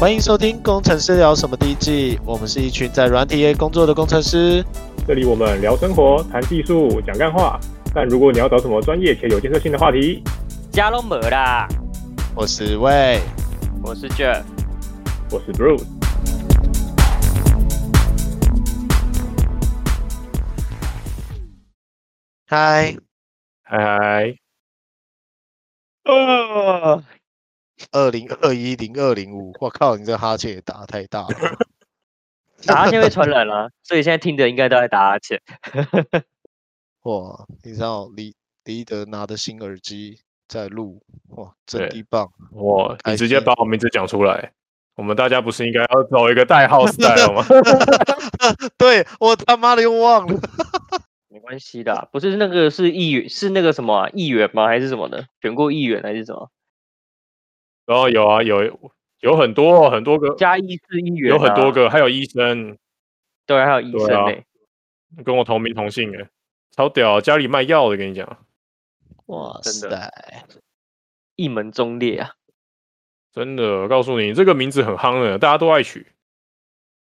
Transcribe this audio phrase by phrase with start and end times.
[0.00, 4.64] 欢迎收听《工程师聊什么》第一季，我们是一群在软体业工作的工程师。
[5.06, 7.60] 这里我们聊生活、谈技术、讲干话。
[7.94, 10.22] 但如果你要找什么专业且有建设性的话题，
[10.72, 11.68] 加龙没啦。
[12.34, 13.20] 我是魏，
[13.82, 14.42] 我是 Jeff，
[15.30, 15.84] 我是 Bruce。
[22.46, 22.96] 嗨，
[23.62, 24.34] 嗨嗨。
[26.04, 27.04] 呃。
[27.92, 29.96] 二零二一零二零五，我靠！
[29.96, 31.28] 你这哈欠也打太大了，
[32.66, 35.40] 打哈欠会传染了，啊，所以现在听的应该都在打哈欠。
[37.02, 38.34] 哇，你知道李
[38.64, 42.30] 李德拿的新耳机在录，哇，真的棒！
[42.52, 44.52] 哇，你直接把我名字讲出来，
[44.94, 47.44] 我们大家不是应该要找一个代号 style 吗？
[48.78, 50.40] 对，我他妈的又忘了，
[51.28, 54.68] 没关系的，不是那个是议员，是那个什么啊，议员吗？
[54.68, 55.26] 还是什么的？
[55.42, 56.50] 选过议员还是什么？
[57.90, 62.78] 然后有啊，有有很多很多个嘉义市议员，有很多个，还有医生，
[63.46, 66.28] 对，还有医生呢，跟我同名同姓诶，
[66.70, 68.46] 超屌，家里卖药的，跟你讲，
[69.26, 70.08] 哇，真的，
[71.34, 72.30] 一门忠烈啊，
[73.32, 76.06] 真的，我告诉你，这个名字很夯的，大家都爱取。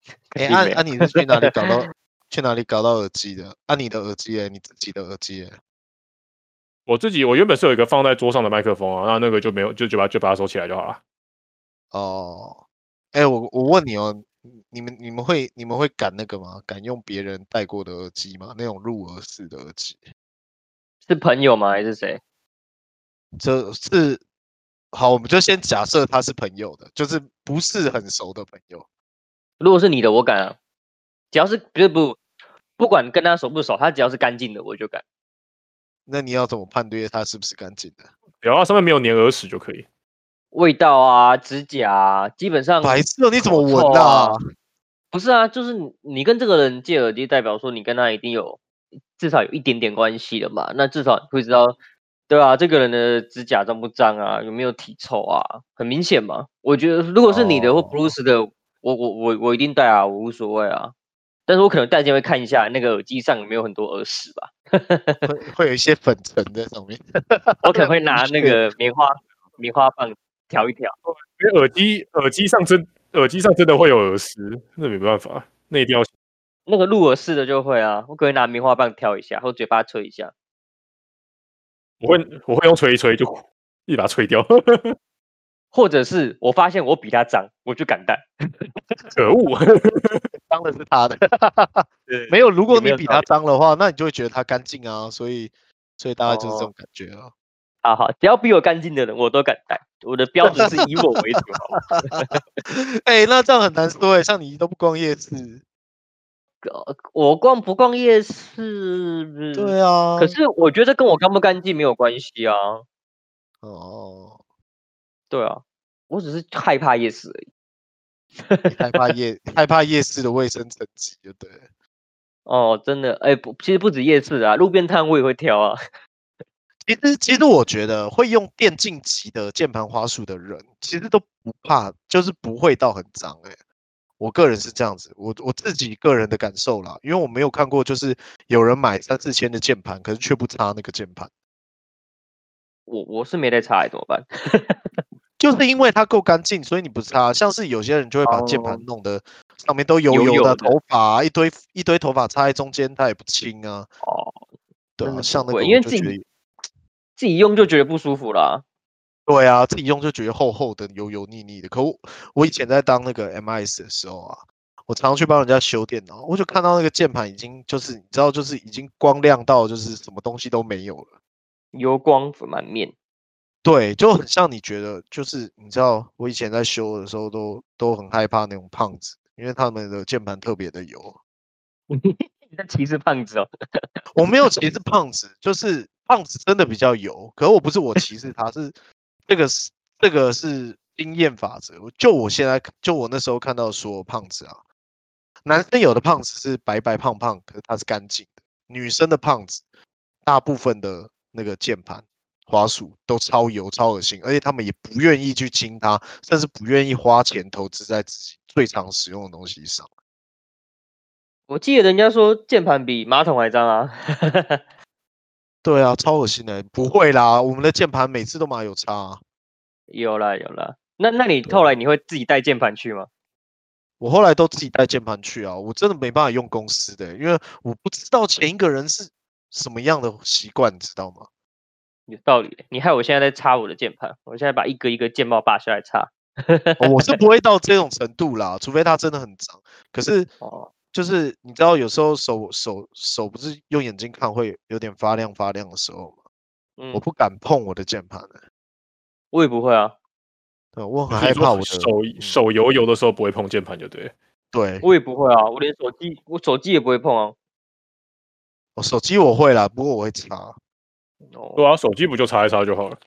[0.39, 1.84] 哎，按按你是去哪里搞到
[2.30, 3.56] 去哪里搞到耳机的？
[3.67, 5.52] 按你的耳机诶，你自己的耳机诶。
[6.89, 11.03] 我自己，我原本是有一个放在桌上的麦克风啊，那那个就没有，就就把就把它收起来就好了。
[11.91, 12.67] 哦，
[13.12, 14.25] 哎，我我问你哦，
[14.70, 16.62] 你们你们会你们会敢那个吗？
[16.64, 18.55] 敢用别人戴过的耳机吗？
[18.56, 19.98] 那种入耳式的耳机，
[21.06, 21.69] 是朋友吗？
[21.69, 22.19] 还是谁？
[23.39, 24.19] 这是
[24.92, 28.89] 好，我们就先假设他是朋友的，就是不是很熟的朋友。
[29.58, 30.56] 如果是你的，我敢啊，
[31.30, 32.19] 只要是不不
[32.78, 35.05] 不管跟他熟不熟，他只要是干净的，我就敢。
[36.11, 38.05] 那你要怎么判断它是不是干净的？
[38.41, 39.84] 只要上面没有粘耳屎就可以。
[40.51, 42.83] 味道啊，指甲啊，基本上。
[42.83, 44.29] 白色，你怎么闻啊？
[45.11, 48.59] 不是啊，就是你跟这个人借耳机，代表说你跟他一定有
[49.18, 50.73] 至少有一点点关系的嘛。
[50.74, 51.67] 那至少你会知道，
[52.29, 54.42] 对啊，这个人的指甲脏不脏啊？
[54.42, 55.42] 有没有体臭啊？
[55.74, 56.47] 很明显嘛。
[56.63, 60.92] 我觉得如果是你的或 Bruce 的，哦、我我我我一定戴啊，我无所谓啊。
[61.45, 66.98] 但是我可能戴进会看一下那个耳机上有没有很多耳屎吧，会 会有一些粉尘在上面。
[67.64, 69.08] 我可能会拿那个棉花
[69.56, 70.14] 棉花棒
[70.48, 70.90] 挑一挑。
[71.40, 76.02] 因为耳机耳机上真耳机上真的会有耳屎，那没办法，那一定要。
[76.64, 80.34] 那个入耳式的就会啊，我可以拿棉花棒挑一下，或嘴巴吹一下。
[82.00, 83.27] 我会我会用吹一吹就
[83.86, 84.46] 一把吹掉。
[85.70, 88.27] 或者是我发现我比他脏，我就敢戴。
[89.14, 89.58] 可恶，
[90.48, 91.18] 脏的是他的。
[92.30, 95.11] 没有，如果你比他脏的话，那你就会觉得他干净啊。
[95.11, 95.51] 所以，
[95.96, 97.30] 所以大家就是这种感觉啊。
[97.83, 99.80] 好好，只要比我干净的人，我都敢戴。
[100.05, 101.40] 我的标准是以我为主。
[103.05, 104.23] 哎、欸，那这样很难说哎。
[104.23, 105.62] 像你都不逛夜市，
[107.12, 109.52] 我逛不逛夜市？
[109.55, 110.18] 对啊。
[110.18, 112.55] 可是我觉得跟我干不干净没有关系啊。
[113.61, 114.37] 哦。
[115.28, 115.62] 对啊，
[116.06, 117.52] 我只是害怕夜市而已。
[118.78, 121.50] 害怕夜害怕夜市的卫生层级，就对。
[122.44, 125.78] 哦，真的，哎，不，其实不止夜市啊，路边摊我也会挑啊。
[126.86, 133.38] 其实，其实我觉得会用电竞级的键盘花束的人，其实都不怕，就是不会到很脏。
[133.44, 133.55] 哎，
[134.17, 141.31] 我个人是这样子，我我自己个人的感受啦，因为我没有看过，就是有人买三四千的键盘，可是却不擦那个键盘。
[142.84, 144.25] 我我是没在擦，怎么办？
[145.38, 147.32] 就是因为它够干净，所以你不擦。
[147.32, 149.22] 像是有些人就会把键盘弄得
[149.56, 153.87] 上面都油油的头发、啊，一堆一堆头发插在中间，它也不清啊。
[154.02, 154.34] 哦，
[154.96, 156.26] 对啊，像那个因为自己
[157.16, 158.62] 自己用就觉得不舒服啦。
[159.25, 161.69] 对啊，自己用就觉得厚厚的、油油腻腻的。
[161.69, 161.94] 可我
[162.34, 164.38] 我以前在当那个 MIS 的时候啊，
[164.87, 171.20] 我常常去帮人家修电脑，我就看到那个键盘已经就是你知道，就是已经光亮到就是什么东西都没有了，
[171.72, 172.93] 油光满面。
[173.70, 181.20] 对，就很像你觉得，就是你知道，我以前在修的时候都都很害怕那种胖子，因为他们的键盘特别的油。
[181.87, 183.47] 你在歧视胖子哦？
[184.15, 187.31] 我没有歧视胖子，就是胖子真的比较油。
[187.37, 188.73] 可我不是我歧视他，是
[189.26, 191.75] 这个是这个是经验法则。
[191.99, 194.56] 就我现在就我那时候看到说胖子啊，
[195.44, 199.61] 男生有的胖子是白白胖胖，可是他是干净的；女生的胖子，
[200.25, 202.03] 大部分的那个键盘。
[202.49, 209.87] 滑鼠都超油、超恶心，而且他们也不愿意去清它，甚至不愿意花钱投资在自己最常使用的东西上。
[211.47, 213.93] 我记得人家说键盘比马桶还脏啊！
[215.62, 216.62] 对啊，超恶心的。
[216.73, 219.19] 不会啦，我们的键盘每次都蛮有擦。
[219.87, 223.06] 有啦有啦，那那你后来你会自己带键盘去吗？
[223.99, 229.11] 我后来都自己带键盘去啊，我真的没办法用公司的，因为我不知道前一个人是
[229.51, 231.27] 什么样的习惯，你知道吗？
[232.08, 236.10] 有道理，你害我现在在插我的键盘，我现在把一个一个键帽拔下来插。
[236.81, 239.60] 哦，我是不会到这种程度啦，除非它真的很脏。
[239.93, 240.26] 可是，
[240.90, 246.31] 就是你知道，有时候手手手不是用眼睛看会有点发亮发亮的时候吗？
[246.78, 248.40] 嗯，我不敢碰我的键盘的。
[249.31, 249.93] 我也不会啊。
[250.72, 251.81] 对，我很害怕我的手
[252.20, 254.10] 手油油的时候不会碰键盘，就对。
[254.50, 257.34] 对，我也不会啊，我连手机我手机也不会碰啊。
[258.75, 260.55] 我手机我会啦，不过我会擦。
[261.55, 262.99] 对啊，手机不就擦一擦就好了。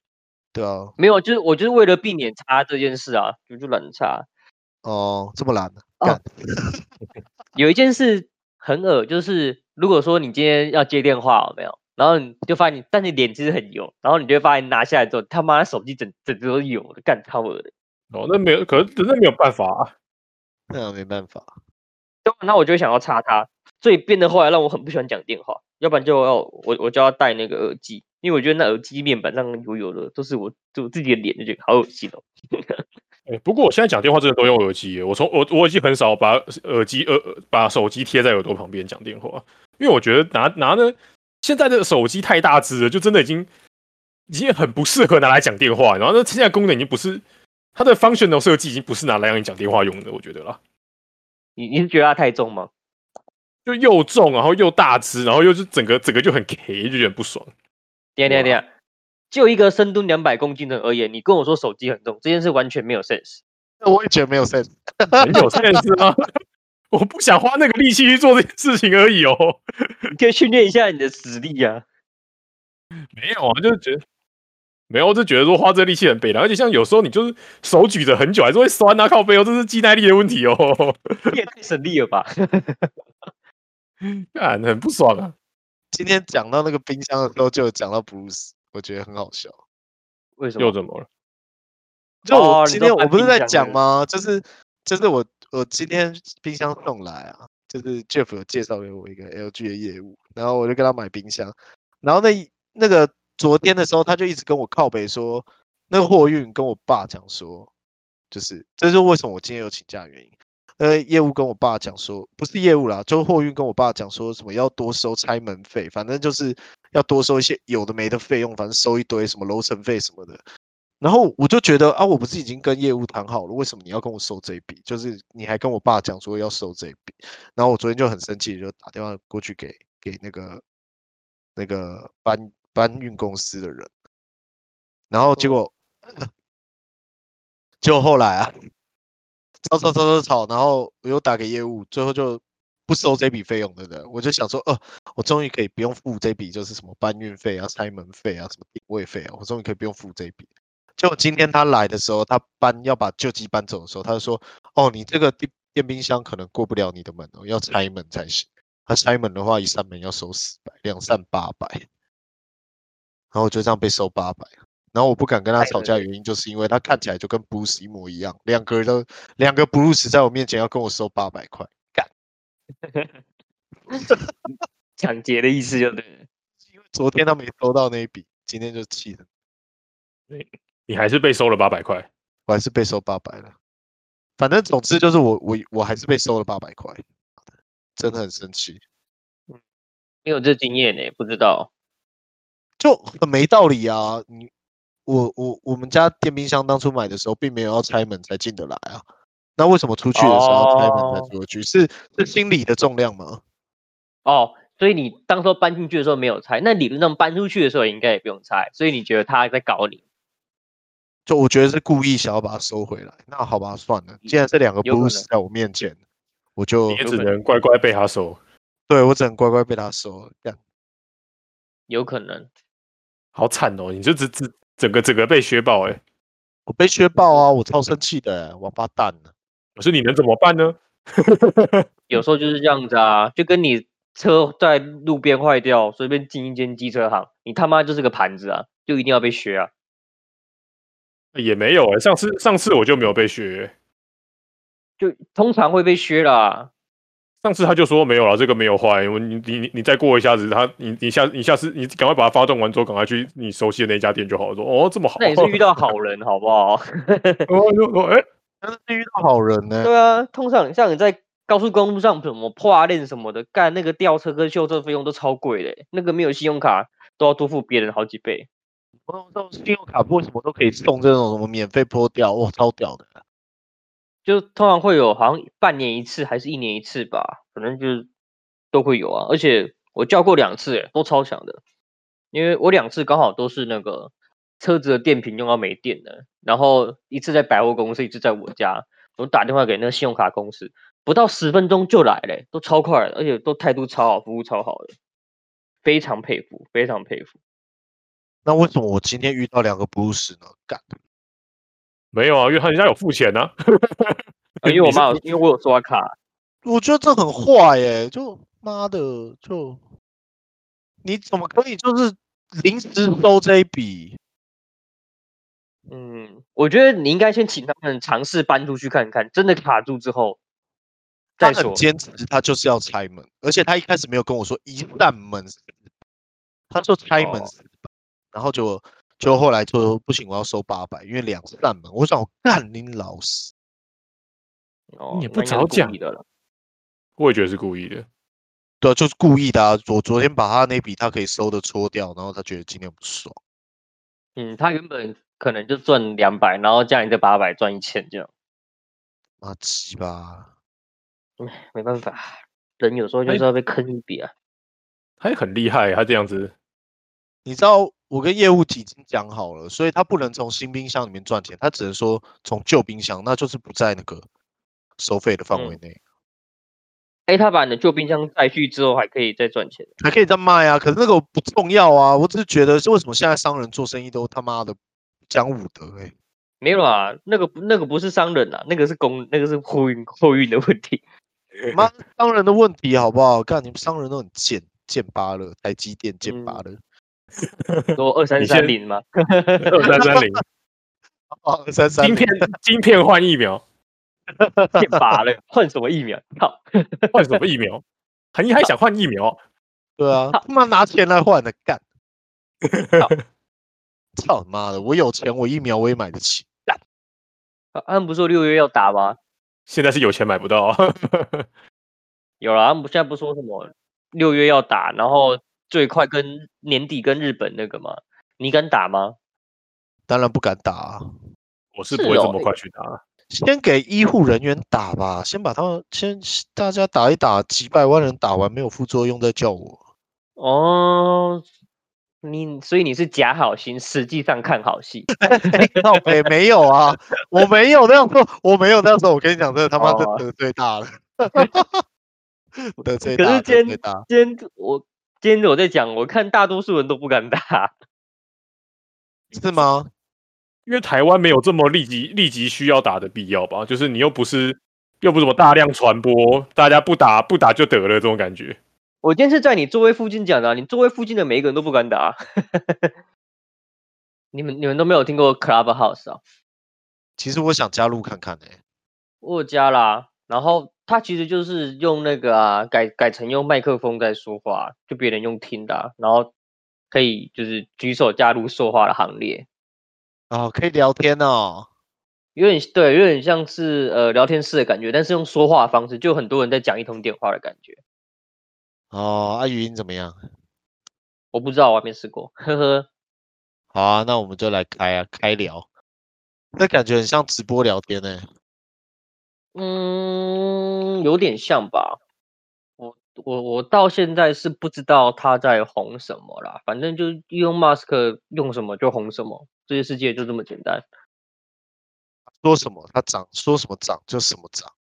[0.53, 4.25] 对啊，没有，就是我就是为了避免擦这件事啊，就就懒得擦。
[4.83, 5.81] 哦，这么懒的。
[5.99, 6.19] 哦、
[7.55, 11.79] 有一件事很恶，就是如果说你今天要接电话，有没有？
[11.95, 17.71] 然后你就发现你，但你脸其实很油，然后你就会发现拿下来之后，他妈的手机整整都是油的，干超恶的。
[18.13, 19.95] 哦，那没有，可是真的没有办法啊。
[20.73, 21.43] 那没办法。
[22.41, 23.47] 那我就想要擦它，
[23.81, 28.03] 所以变得后来让我很不喜欢讲电话，要不然就要我我就要戴那个耳机。
[28.21, 32.21] 因为我觉得那耳机面板上油油的，都是我就我自己的脸，就觉得好恶心哦。
[33.25, 36.33] 哎、欸，不过我现在讲电话真的都用耳机，我从我我已经很少把
[36.65, 37.19] 耳机耳
[37.49, 39.43] 把手机贴在耳朵旁边讲电话，
[39.79, 40.93] 因为我觉得拿拿呢，
[41.41, 43.43] 现在的手机太大只了，就真的已经
[44.27, 45.97] 已经很不适合拿来讲电话。
[45.97, 47.19] 然后那现在功能已经不是
[47.73, 50.59] 它的 functional 设计已经不是拿来让你讲电话用的，我觉得啦。
[51.55, 52.69] 你你是觉得它太重吗？
[53.65, 57.45] 就又重，然后又大只，然后又是整个整个就很 K，就有点不爽。
[58.15, 58.65] 等下等下，
[59.29, 63.39] 就一个深蹲两百公斤的而言，你跟我说手机很重，这件事完全没有 sense。
[63.79, 64.71] 那我也觉得没有 sense，
[65.11, 66.15] 很有 sense 吗？
[66.91, 69.35] 我不想花那个力气去做这件事情而已哦。
[70.09, 71.83] 你可以训练一下你的实力啊。
[73.15, 74.01] 没有啊，就是觉得
[74.87, 80.57] 没有，我就觉得说花这个力气很悲凉，而且像有时候你就是手举着很久还是会酸啊，靠背哦，这是肌耐力的问题哦。
[81.31, 82.25] 你也太省力了吧？
[84.33, 85.33] 干，很不爽啊。
[85.91, 89.49] 今天讲到那个冰箱的时候，就有讲到 Bruce，我觉得很好笑。
[90.37, 90.65] 为什么？
[90.65, 91.07] 又怎么了？
[92.23, 94.05] 就我今天我不是在讲吗？
[94.07, 94.41] 就是
[94.85, 101.53] 就是我我今天冰箱送来啊，就是 Jeff 有介绍给我一个 LG 的业务，然后我就跟他买冰箱。
[101.99, 105.45] 然后那那个昨天的时候，他就一直跟我靠北说，
[105.87, 107.71] 那个货运跟我爸讲说，
[108.29, 110.31] 就是这就是为什么我今天有请假的原因。
[110.81, 116.55] 呃，业务跟我爸讲说，不是业务啦，就货运跟我爸讲说什么要多收拆门费，反正就是
[116.93, 120.35] 要多收一些有的没的费用，反正收一堆什么楼层费什么的。
[120.97, 124.81] 然后我就觉得啊，我不是已经跟业务谈好了，为什么你要跟我收这一笔？
[124.83, 127.13] 就是你还跟我爸讲说要收这一笔。
[127.53, 130.63] 然后我昨天就很生气，就打电话过去给给那个
[131.53, 133.87] 那个搬搬运公司的人。
[135.09, 135.71] 然后结果，
[137.79, 138.51] 就后来啊。
[139.69, 142.39] 吵吵吵吵吵，然后我又打给业务，最后就
[142.85, 144.11] 不收这笔费用，的人？
[144.11, 144.79] 我就想说，哦，
[145.15, 150.47] 我终于可以不用付这笔，就是什么搬运费啊、拆门费啊、什么定位费啊，我终于可以不用付这笔。
[150.97, 154.41] 就今天他来的时候，他搬要把旧机搬走的时候，他就说，
[154.75, 158.47] 哦，你这个电电冰箱可能过不了你的门哦，要拆门才行。
[158.85, 161.67] 他拆门的话，一扇门要收四百，两扇八百，
[163.31, 164.45] 然后我就这样被收八百。
[164.93, 169.05] 然后我不敢跟他吵架，原因就是因为他看起来就跟 Bruce 一模一样，两个人都
[169.37, 172.05] 两个 Bruce 在我面前要跟我收八百块，干，
[174.97, 176.25] 抢劫的意思就对了。
[176.73, 179.25] 因为昨天他没收到那一笔，今天就气了。
[180.85, 182.11] 你还是被收了八百块，
[182.47, 183.53] 我还是被收八百了。
[184.37, 186.93] 反正总之就是我我我还是被收了八百块，
[187.95, 188.81] 真的很生气。
[189.47, 189.57] 嗯，
[190.23, 191.71] 没有这经验呢，不知道，
[192.77, 194.51] 就很没道理啊，你。
[195.05, 199.01] 我我我们家电冰箱当初买的时候，并没有要拆门才进得来啊。
[199.57, 201.61] 那为什么出去的时候要拆门才出去？
[201.63, 203.41] 是是心理的重量吗？
[204.23, 208.69] 哦，所以你当初搬进去的时候没有拆，那理论上搬出去的时候应该也不用拆。
[208.73, 210.03] 所以你觉得他在搞你？
[211.25, 213.13] 就我觉得是故意想要把它收回来。
[213.27, 215.95] 那好吧，算了，既然这两个 Bruce 在我面前，
[216.53, 218.37] 我就也只能乖乖被他收。
[218.87, 220.31] 对，我只能乖乖被他收。
[220.43, 220.57] 这样
[221.87, 222.47] 有可能。
[223.31, 223.91] 好惨哦！
[223.91, 224.51] 你就只只。
[224.81, 226.01] 整个整个被削爆哎、欸！
[226.63, 227.51] 我被削爆啊！
[227.51, 229.13] 我超生气的、欸，王八蛋！
[229.75, 230.73] 可是你能怎么办呢？
[232.09, 233.85] 有时候就是这样子啊，就跟你
[234.15, 239.69] 车在路边坏掉，随便进一间机车行，你他妈就是个盘子啊，就一定要被削啊？
[241.35, 243.75] 也没有哎、欸，上次上次我就没有被削、欸，
[244.97, 246.71] 就通常会被削啦。
[247.43, 249.03] 上次他就说没有了，这个没有坏。
[249.05, 254.55] 你你你你再过一下子，他你你下你下次你赶快把它发动完之后，赶快去你熟悉的那家店就好了。
[254.55, 256.79] 说哦这么好，那也是遇到好人好不好？
[257.49, 258.23] 我 就说哎，
[258.61, 259.83] 真是遇到好人呢。
[259.83, 261.17] 对啊，通常像你在
[261.47, 268.47] 高速公路上什么破链什么的，干那个吊车跟修车费用都超贵的，那个没有信用卡都要多付别人好几倍。
[269.07, 272.33] 我这种信用卡为什么都可以送这种什么免费破吊？
[272.33, 273.05] 哇，超屌的！
[274.23, 278.07] 就通常会有，好像半年一次还是一年一次吧，反正就是
[278.69, 279.25] 都会有啊。
[279.29, 281.63] 而且我叫过两次，诶，都超强的，
[282.29, 284.11] 因为我两次刚好都是那个
[284.59, 288.85] 车子的电瓶用到没电了，然后一次在百货公司，一次在我家，
[289.17, 290.71] 我打电话给那个信用卡公司，
[291.03, 294.93] 不到十分钟就来了，都超快，而且都态度超好，服务超好的，
[295.81, 297.39] 非常佩服，非常佩服。
[298.43, 300.47] 那为什么我今天遇到两个 Bruce 呢？
[300.67, 300.79] 干？
[302.11, 304.15] 没有啊，因为他人家有付钱呢、啊啊。
[304.69, 306.17] 因为我妈有，因为我有刷卡。
[306.63, 308.07] 我觉得这很坏耶！
[308.09, 308.99] 就妈的，
[309.41, 309.75] 就
[311.01, 312.13] 你怎么可以就是
[312.61, 312.89] 临时
[313.19, 314.15] 收这一笔？
[315.89, 320.37] 嗯，我觉得你应该先请他们尝试搬出去看看，真的卡住之后
[321.39, 321.63] 再说。
[321.63, 325.43] 他很坚持，他就是要拆门，而且他一开始没有跟我说一扇门，
[326.69, 327.47] 他说拆门，哦、
[328.31, 328.79] 然后就。
[329.21, 331.91] 就后来就不行，我要收八百，因为两扇门。
[331.93, 333.53] 我想我干你老师，
[334.97, 336.25] 哦，你不早讲的了。
[337.15, 338.03] 我也觉得是故意的，
[338.79, 339.77] 对啊，就是故意的啊。
[339.87, 343.33] 我昨天把他那笔他可以收的搓掉，然后他觉得今天不爽。
[344.33, 348.27] 嗯，他原本可能就赚两百，然后加你这八百赚一千这样。
[349.39, 350.57] 啊，七吧。
[351.37, 352.17] 嗯，没办法，
[352.77, 354.31] 人有时候就是要被坑一笔啊。
[355.17, 356.55] 他也很厉害，他这样子。
[357.43, 364.21] 你知道我跟业务已经讲好了，所以他不能从新冰箱里面赚钱，他只能说从旧冰箱，那就是不在那个
[364.97, 366.01] 收费的范围内。
[367.27, 370.77] 哎、嗯，他把你的旧冰箱带去之后，还可以再赚钱，还可以再卖啊。
[370.77, 374.75] 可是那个不重要啊，我只是觉得，为什么现在商人做生意都他妈的
[375.29, 376.03] 讲武德、欸？
[376.03, 376.13] 哎，
[376.59, 381.01] 没有啊，那个那个不是商人啊，那个是公，那个是货运货运的问题。
[381.77, 383.41] 妈，商人的问题好不好？
[383.41, 386.71] 看你们商人都很贱，贱巴了，台积电贱巴了。
[386.71, 386.79] 嗯
[387.95, 389.01] 说二三三零吗？
[389.13, 390.33] 二三三零，
[391.43, 392.05] 二三三。
[392.05, 392.27] 晶片
[392.61, 393.67] 晶片换疫苗，
[394.71, 396.21] 变拔了，换什么疫苗？
[396.39, 396.61] 好，
[397.13, 397.83] 换什么疫苗？
[398.43, 399.37] 你还想换疫苗？
[399.97, 401.81] 对啊，他妈拿钱来换的干。
[404.15, 404.81] 操他妈的！
[404.81, 406.45] 我有钱，我疫苗我也买得起。
[406.65, 406.77] 干。
[407.85, 409.17] 他们不是说六月要打吗？
[409.65, 410.75] 现在是有钱买不到。
[412.39, 413.69] 有了，他们现在不说什么
[414.11, 415.39] 六月要打，然后。
[415.71, 417.95] 最快跟年底跟日本那个吗？
[418.37, 419.15] 你敢打吗？
[420.05, 420.99] 当然不敢打啊！
[421.77, 422.81] 我是不会这么快去打。
[422.83, 422.99] 哦、
[423.29, 426.19] 先给医护人员打吧，先把他们先
[426.53, 429.79] 大家打一打，几百万人打完没有副作用再叫我。
[430.33, 431.41] 哦，
[432.19, 435.05] 你所以你是假好心，实际上看好戏。
[435.81, 436.93] 靠北没有啊，
[437.29, 439.13] 我没有那样说，我没有那样说。
[439.13, 440.87] 我跟你讲，这他妈的 得罪大了。
[442.83, 444.85] 得罪大，可是今天今天我。
[445.21, 447.75] 今天我在讲，我看大多数人都不敢打，
[449.29, 449.91] 是吗？
[450.65, 453.63] 因为台湾没有这么立即立即需要打的必要吧？
[453.63, 454.59] 就是你又不是
[455.01, 458.59] 又不是什么大量传播，大家不打不打就得了这种感觉。
[459.01, 462.17] 我今天是在你座位附近讲的，你座位附近的每一个人都不敢打。
[464.31, 466.21] 你们你们都没有听过 Clubhouse 啊？
[467.15, 468.57] 其实我想加入看看呢、欸。
[469.19, 470.70] 我加啦，然后。
[470.85, 476.33] 他其实就是用那个啊，改改成用麦克风在说话，就别人用听的、啊，然后
[476.89, 479.47] 可以就是举手加入说话的行列。
[480.29, 481.67] 哦，可以聊天哦，
[482.33, 487.77] 有点对，有点像是呃聊天室的感觉，但是用说话的方式，就很多人在讲一通电话的感觉。
[488.89, 490.15] 哦，阿、啊、语音怎么样？
[491.31, 492.89] 我不知道，我还没试过，呵呵。
[493.67, 495.69] 好啊，那我们就来开啊，开聊。
[496.51, 498.40] 那感觉很像直播聊天呢、欸。
[499.53, 501.99] 嗯，有点像吧。
[502.77, 506.61] 我我我到现在是不知道他在红什么啦。
[506.65, 510.83] 反正就用 Musk 用什么就红什么，这些世界就这么简单。
[512.43, 514.71] 说什么他涨，说什么涨就什么涨，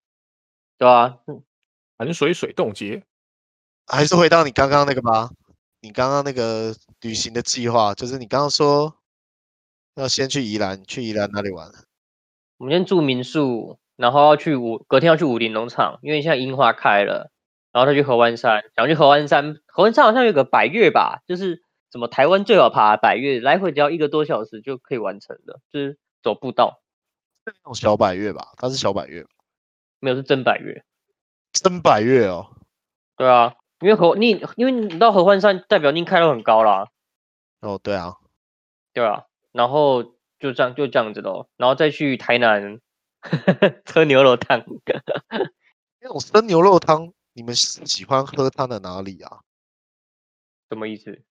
[0.79, 1.19] 对啊，
[1.99, 3.05] 寒水水冻结。
[3.87, 5.31] 还是回到你刚刚那个吧。
[5.83, 8.95] 你刚刚那个旅行的计划，就是你刚刚说
[9.95, 11.73] 要先去宜兰，去宜兰哪里玩？
[12.59, 13.79] 我们先住民宿。
[14.01, 17.31] 然后要去武，隔天要去武陵农场，因为现在樱花开了。
[17.73, 26.81] 然后再去合欢山，想去合欢山，合欢山好像有个百越吧，就是什么台湾最好爬的百越，来回只要一个多小时就可以完成的，就是走步道。
[27.45, 29.25] 那种小百越吧，它是小百越，
[30.01, 30.83] 没有是真百越。
[31.53, 32.49] 真百越哦。
[33.17, 36.89] 对啊，因为合你因为你到合欢山代表你开到很高啦。
[37.61, 38.17] 哦，对啊，
[38.93, 40.03] 对啊，然后
[40.41, 42.81] 就这样就这样子咯，然后再去台南
[43.93, 44.65] 喝牛肉汤。
[46.01, 49.41] 那种生牛肉汤，你们喜欢喝它的哪里啊？
[50.71, 51.23] 什么意思？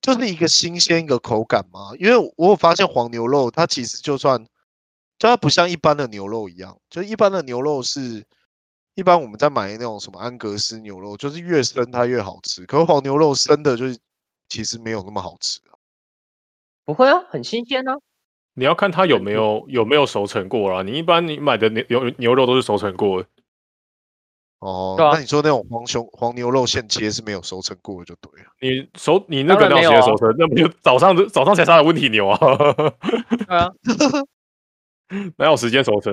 [0.00, 1.92] 就是一个新鲜一个口感吗？
[1.98, 4.42] 因为我有发现黄牛肉它其实就算，
[5.18, 8.24] 就它不像一般的牛肉一样，就一般的牛肉是，
[8.94, 12.64] 一般我们在买那种什么安格斯牛肉，就是越生它越好吃。
[12.66, 13.98] 可是黄牛肉生的就是
[14.48, 15.76] 其实没有那么好吃啊。
[16.84, 17.98] 不会啊，很新鲜啊。
[18.58, 20.82] 你要看它有没有有没有熟成过啦。
[20.82, 23.28] 你一般你买的牛牛牛肉都是熟成过的。
[24.58, 28.48] 哦，啊、那你说那种黄熊黄牛肉现切是没有熟成过的就对了。
[28.60, 32.36] 你熟你那个要先熟成，啊、那不就早上早上才杀的温体牛啊？
[33.46, 33.70] 对啊，
[35.38, 36.12] 哪有时间熟成？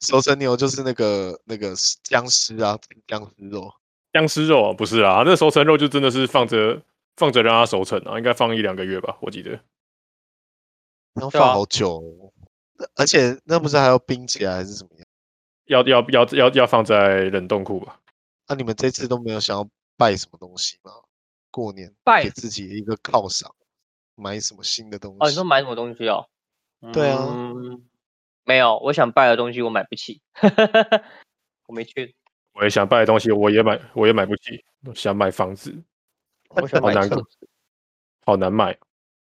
[0.00, 1.72] 熟成牛就是那个那个
[2.04, 3.72] 僵尸啊，僵尸肉，
[4.12, 6.82] 僵尸肉啊，不是啊，那熟成肉就真的是放着
[7.16, 9.58] 放着让它熟成啊，应该放一两个月吧，我记得。
[11.14, 12.32] 要放好久，哦，
[12.78, 15.06] 啊、而且那不是还要冰起来还是怎么样？
[15.66, 18.00] 要要要要要放在冷冻库吧？
[18.46, 20.92] 那、啊、你们这次都没有想要拜什么东西吗？
[21.50, 23.54] 过年拜给自己一个犒赏，
[24.14, 25.18] 买什么新的东西？
[25.20, 26.28] 哦，你说买什么东西哦？
[26.92, 27.84] 对啊、嗯，
[28.44, 30.22] 没有，我想拜的东西我买不起，
[31.66, 32.14] 我没去。
[32.54, 34.64] 我也想拜的东西，我也买，我也买不起。
[34.84, 35.74] 我想买房子，
[36.50, 37.48] 我想买车子，
[38.24, 38.78] 好难买，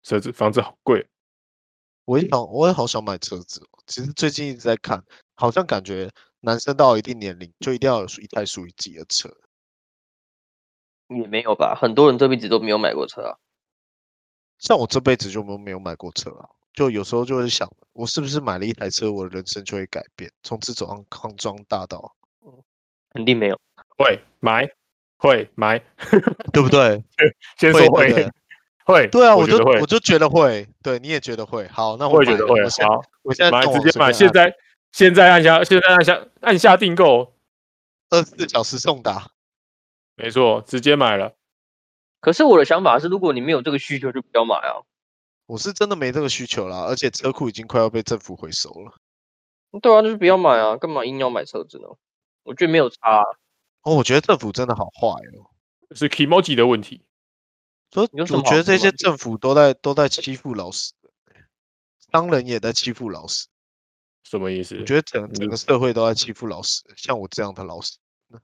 [0.04, 1.06] 车子房子好贵。
[2.12, 3.66] 我也想，我也好想买车子。
[3.88, 5.02] 其实最近一直在看，
[5.36, 6.12] 好像感觉。
[6.44, 9.30] 男生到一定年龄就一定要有一台属于自己的车，
[11.08, 11.78] 也没有吧？
[11.80, 13.38] 很多人这辈子都没有买过车啊。
[14.58, 22.16] 像我这辈子就没有没有买过车啊，就有时候就会想，我是不是买了一台车，我的人生就会改变，从此走上康庄大道？
[23.12, 23.62] 肯定没有，
[24.00, 24.68] 会买，
[25.18, 25.78] 会买，
[26.52, 27.04] 对不对？
[27.60, 28.28] 先说会，
[28.86, 34.56] 会，会，对啊，我就我就觉得会，对，你也觉得会，好，那我会觉得会，好，我现在买直接买，现在。
[34.94, 37.34] 现在按下，现在按下，按下订购，
[38.10, 39.32] 二十四小时送达。
[40.18, 41.34] 没错，直接买了。
[42.20, 44.84] 可是我的想法是，如果你没有这个需求，就不要买啊。
[45.46, 48.92] 我是真的没这个需求啦，而且车库已经快要被政府回收了。
[49.82, 51.88] 对啊，就是不要买啊，干嘛硬要买车子呢？
[52.44, 53.24] 我觉得没有差啊。
[53.84, 55.48] 哦，我觉得政府真的好坏哦，
[55.96, 57.06] 是 Kimoji 的问题。
[57.92, 60.94] 所以我觉得这些政府都在都在欺负老实
[61.26, 61.44] 人，
[62.12, 63.48] 商人也在欺负老实。
[64.24, 64.78] 什么意思？
[64.80, 67.98] 我觉得整整个社会都在欺负老实人，像我这样的老实
[68.30, 68.42] 人。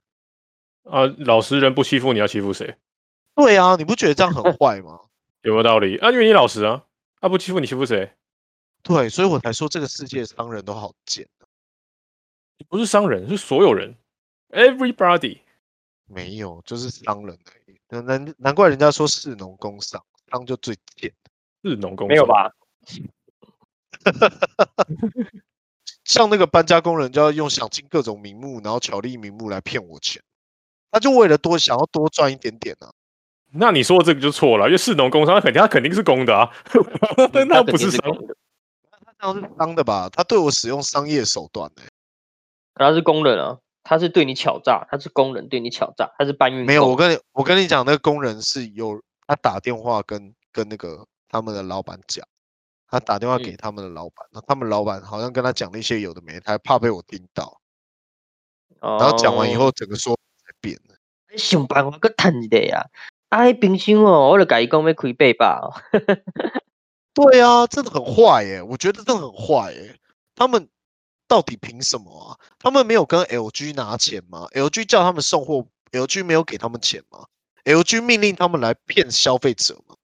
[0.84, 2.76] 啊，老实人不欺负你要欺负谁？
[3.34, 5.00] 对啊，你不觉得这样很坏吗？
[5.42, 5.96] 有没有道理？
[5.98, 6.84] 啊，因为你老实啊，
[7.20, 8.12] 他不欺负你欺负谁？
[8.82, 11.26] 对，所以我才说这个世界商人都好贱。
[12.68, 13.96] 不是商人，是所有人
[14.50, 15.38] ，everybody。
[16.08, 17.78] 没有，就是商人而已。
[18.04, 21.12] 难难怪人家说士农工商，商就最贱。
[21.62, 22.50] 士农工商没有吧？
[26.04, 30.22] 像那个搬家工人，就要用想尽各种名目，然后巧立名目来骗我钱，
[30.90, 32.90] 他就为了多想要多赚一点点啊。
[33.50, 36.50] 那你说这个就错了，因为士农工商，他肯定他肯定是公的啊，
[37.32, 38.36] 但 他不是商的，
[38.90, 40.08] 他这样是商的吧？
[40.10, 41.88] 他对我使用商业手段呢、欸？
[42.74, 46.66] 他是工人啊，他是对你敲诈，他是工人对你敲诈，他是搬运。
[46.66, 52.22] 没有，我跟你我跟你讲，那个工人是有他打电话跟跟那个他们的老板讲。
[52.90, 57.60] 他打电话给他们的老板，那、嗯、他们老板好像跟他讲了一些有的没的，他还怕被我听到。
[58.80, 60.94] 哦、然后讲完以后，整个说才变了。
[61.36, 62.86] 想办法个谈的呀！
[63.28, 65.60] 哎，冰箱哦，我就跟伊讲要开八百。
[67.12, 68.62] 对啊，真的很坏耶！
[68.62, 69.94] 我觉得真的很坏耶。
[70.34, 70.66] 他们
[71.28, 72.36] 到底凭什么啊？
[72.58, 77.26] 他们没有跟 LG 拿钱吗？LG 叫他们送货，LG 没有给他们钱吗
[77.64, 79.94] ？LG 命令他们来骗消费者吗？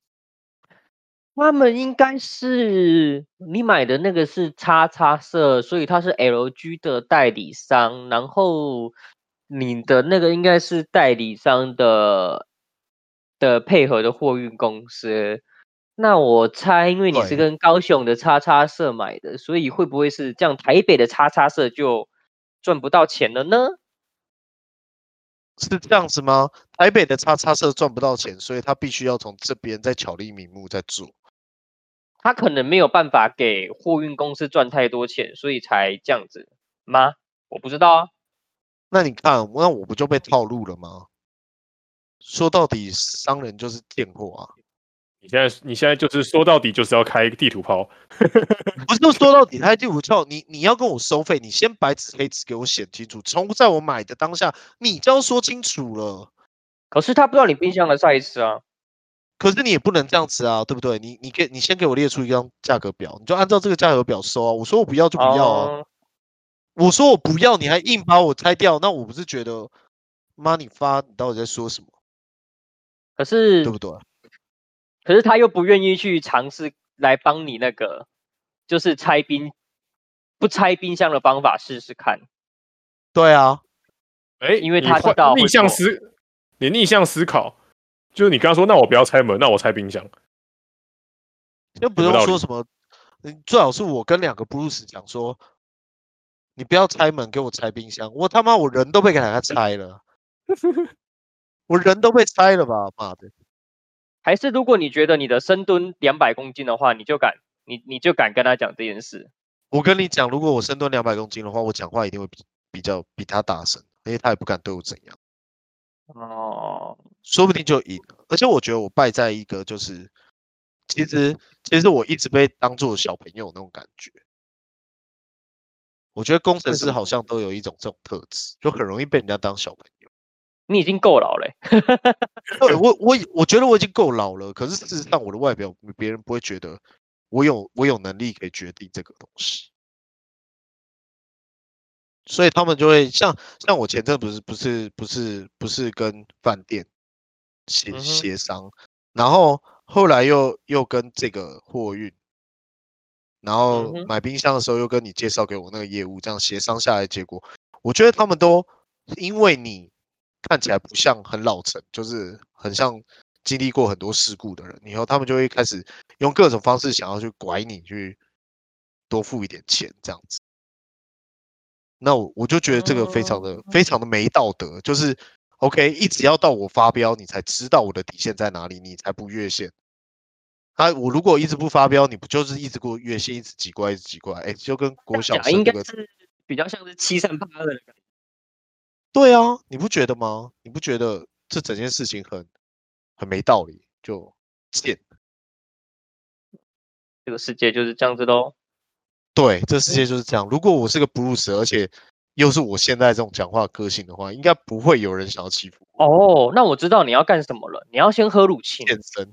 [1.37, 8.93] 他们应该是你买的那个是叉叉色，所以他是 LG 的代理商，然后
[9.49, 12.47] 你的那个应该是代理商的
[13.41, 15.43] 的配合的货运公司。
[15.97, 20.57] 那我猜，因为你是跟高雄的叉叉社买的，所以会不会是这样？
[20.57, 22.09] 台北的叉叉社就
[22.63, 23.69] 赚不到钱了呢？
[25.57, 26.51] 是这样子吗？
[26.73, 31.09] 台北的叉叉社赚不到钱，所以他必须要从这边再巧立名目再做。
[32.19, 36.49] 他可能没有办法给货运公司赚太多钱，所以才这样子
[36.85, 37.13] 吗？
[37.49, 38.09] 我不知道啊。
[38.89, 41.07] 那你看，那我不就被套路了吗？
[42.19, 44.64] 说到底，商人就是贱货啊！
[45.25, 56.31] 你现在你现在就是说到底就是要开地图炮，不是说到底开地图炮，你你要跟我收费，你先白纸黑字给我写清楚，从在我买的当下你就要说清楚了。
[56.91, 58.61] 可是他不知道你冰箱的 size 啊，
[59.39, 60.99] 可是你也不能这样子啊，对不对？
[60.99, 64.53] 你你给你先给我列出一张价格表，你就按照这个价格表收啊。
[64.53, 65.87] 我说我不要就不要啊，哦、
[66.75, 69.71] 我说我不要，你还硬把我拆掉，那我不是觉得
[70.35, 71.89] 妈你发你到底在说什么？
[73.17, 73.91] 可是对不对？
[75.05, 78.09] 可是他又不愿意去尝试来帮你那个，
[78.67, 79.53] 就是拆冰
[80.39, 82.21] 不拆冰箱的方法试试看。
[83.13, 83.61] 对啊，
[84.39, 86.15] 哎，因为他知道逆向思，
[86.59, 87.57] 你逆向思考，
[88.13, 90.09] 就是你刚刚说，那我不要拆门，那我拆冰箱，
[91.81, 92.67] 就不用说什么，
[93.47, 95.39] 最好是我跟两个布鲁斯讲说，
[96.55, 98.13] 你不要拆门，给我拆冰箱。
[98.15, 100.01] 我他妈我人都被给他拆了，
[101.67, 103.31] 我人都被拆了吧，妈的！
[104.25, 107.35] 还是如果你觉得你的深蹲两百公斤的话，你就敢
[107.65, 109.31] 你你就敢跟他讲这件事。
[109.69, 115.17] 我跟你讲，如果我深蹲两百公斤的话，我讲话一定会比比较比他大声，因为他也不敢对我怎样。
[116.07, 118.25] 哦，说不定就赢了。
[118.29, 120.11] 而且我觉得我败在一个就是，
[120.89, 124.11] 其实其实我一直被当做小朋友那种感觉。
[126.15, 129.94] 我觉得工程师好像都有一种这种特质，就很容易被人家当小朋友。
[130.67, 131.47] 你已经够老了，
[132.59, 136.81] 对，我我我觉得我已经够老了，可是事实上我的外表别人不会觉得
[137.29, 139.69] 我有我有能力可以决定这个东西，
[142.25, 146.87] 所以他们就会像像我前阵不是不是不是不是跟饭店
[147.67, 148.71] 协协商，
[149.13, 152.11] 然后后来又又跟这个货运，
[153.43, 157.45] 然后买冰箱的时候又跟你介绍给我那个业务，这样协商下来，结果
[157.83, 158.67] 我觉得他们都
[159.17, 159.93] 因为你。
[160.49, 163.03] 看起来不像很老成，就是很像
[163.43, 164.81] 经历过很多事故的人。
[164.85, 165.85] 以后他们就会开始
[166.19, 168.19] 用各种方式想要去拐你，去
[169.09, 170.39] 多付一点钱这样子。
[171.99, 174.81] 那我我就觉得这个非常的非常的没道德。
[174.83, 175.17] 就是
[175.59, 179.73] OK，一直要到我发飙，你才知道我的底线在哪里，你才不越线。
[180.75, 184.41] 啊，我如果一直不发飙，你不就是一直给我越线，一直挤过来，一直挤过来？
[184.41, 186.09] 哎，就跟国小生应该是
[186.47, 188.04] 比较像是欺善怕恶的感觉。
[189.15, 190.51] 对啊，你不觉得吗？
[190.63, 192.45] 你不觉得这整件事情很
[193.15, 193.81] 很没道理？
[194.03, 194.35] 就
[194.73, 194.99] 贱，
[197.25, 198.55] 这个世界就是这样子喽。
[199.33, 200.49] 对，这世界就是这样。
[200.51, 201.89] 如果我是个布鲁斯，而且
[202.35, 206.05] 又是我现在这种讲话个性的话，应该不会有人想要欺负我。
[206.05, 207.87] 哦，那我知道你要干什么了。
[207.93, 209.33] 你要先喝乳清健身。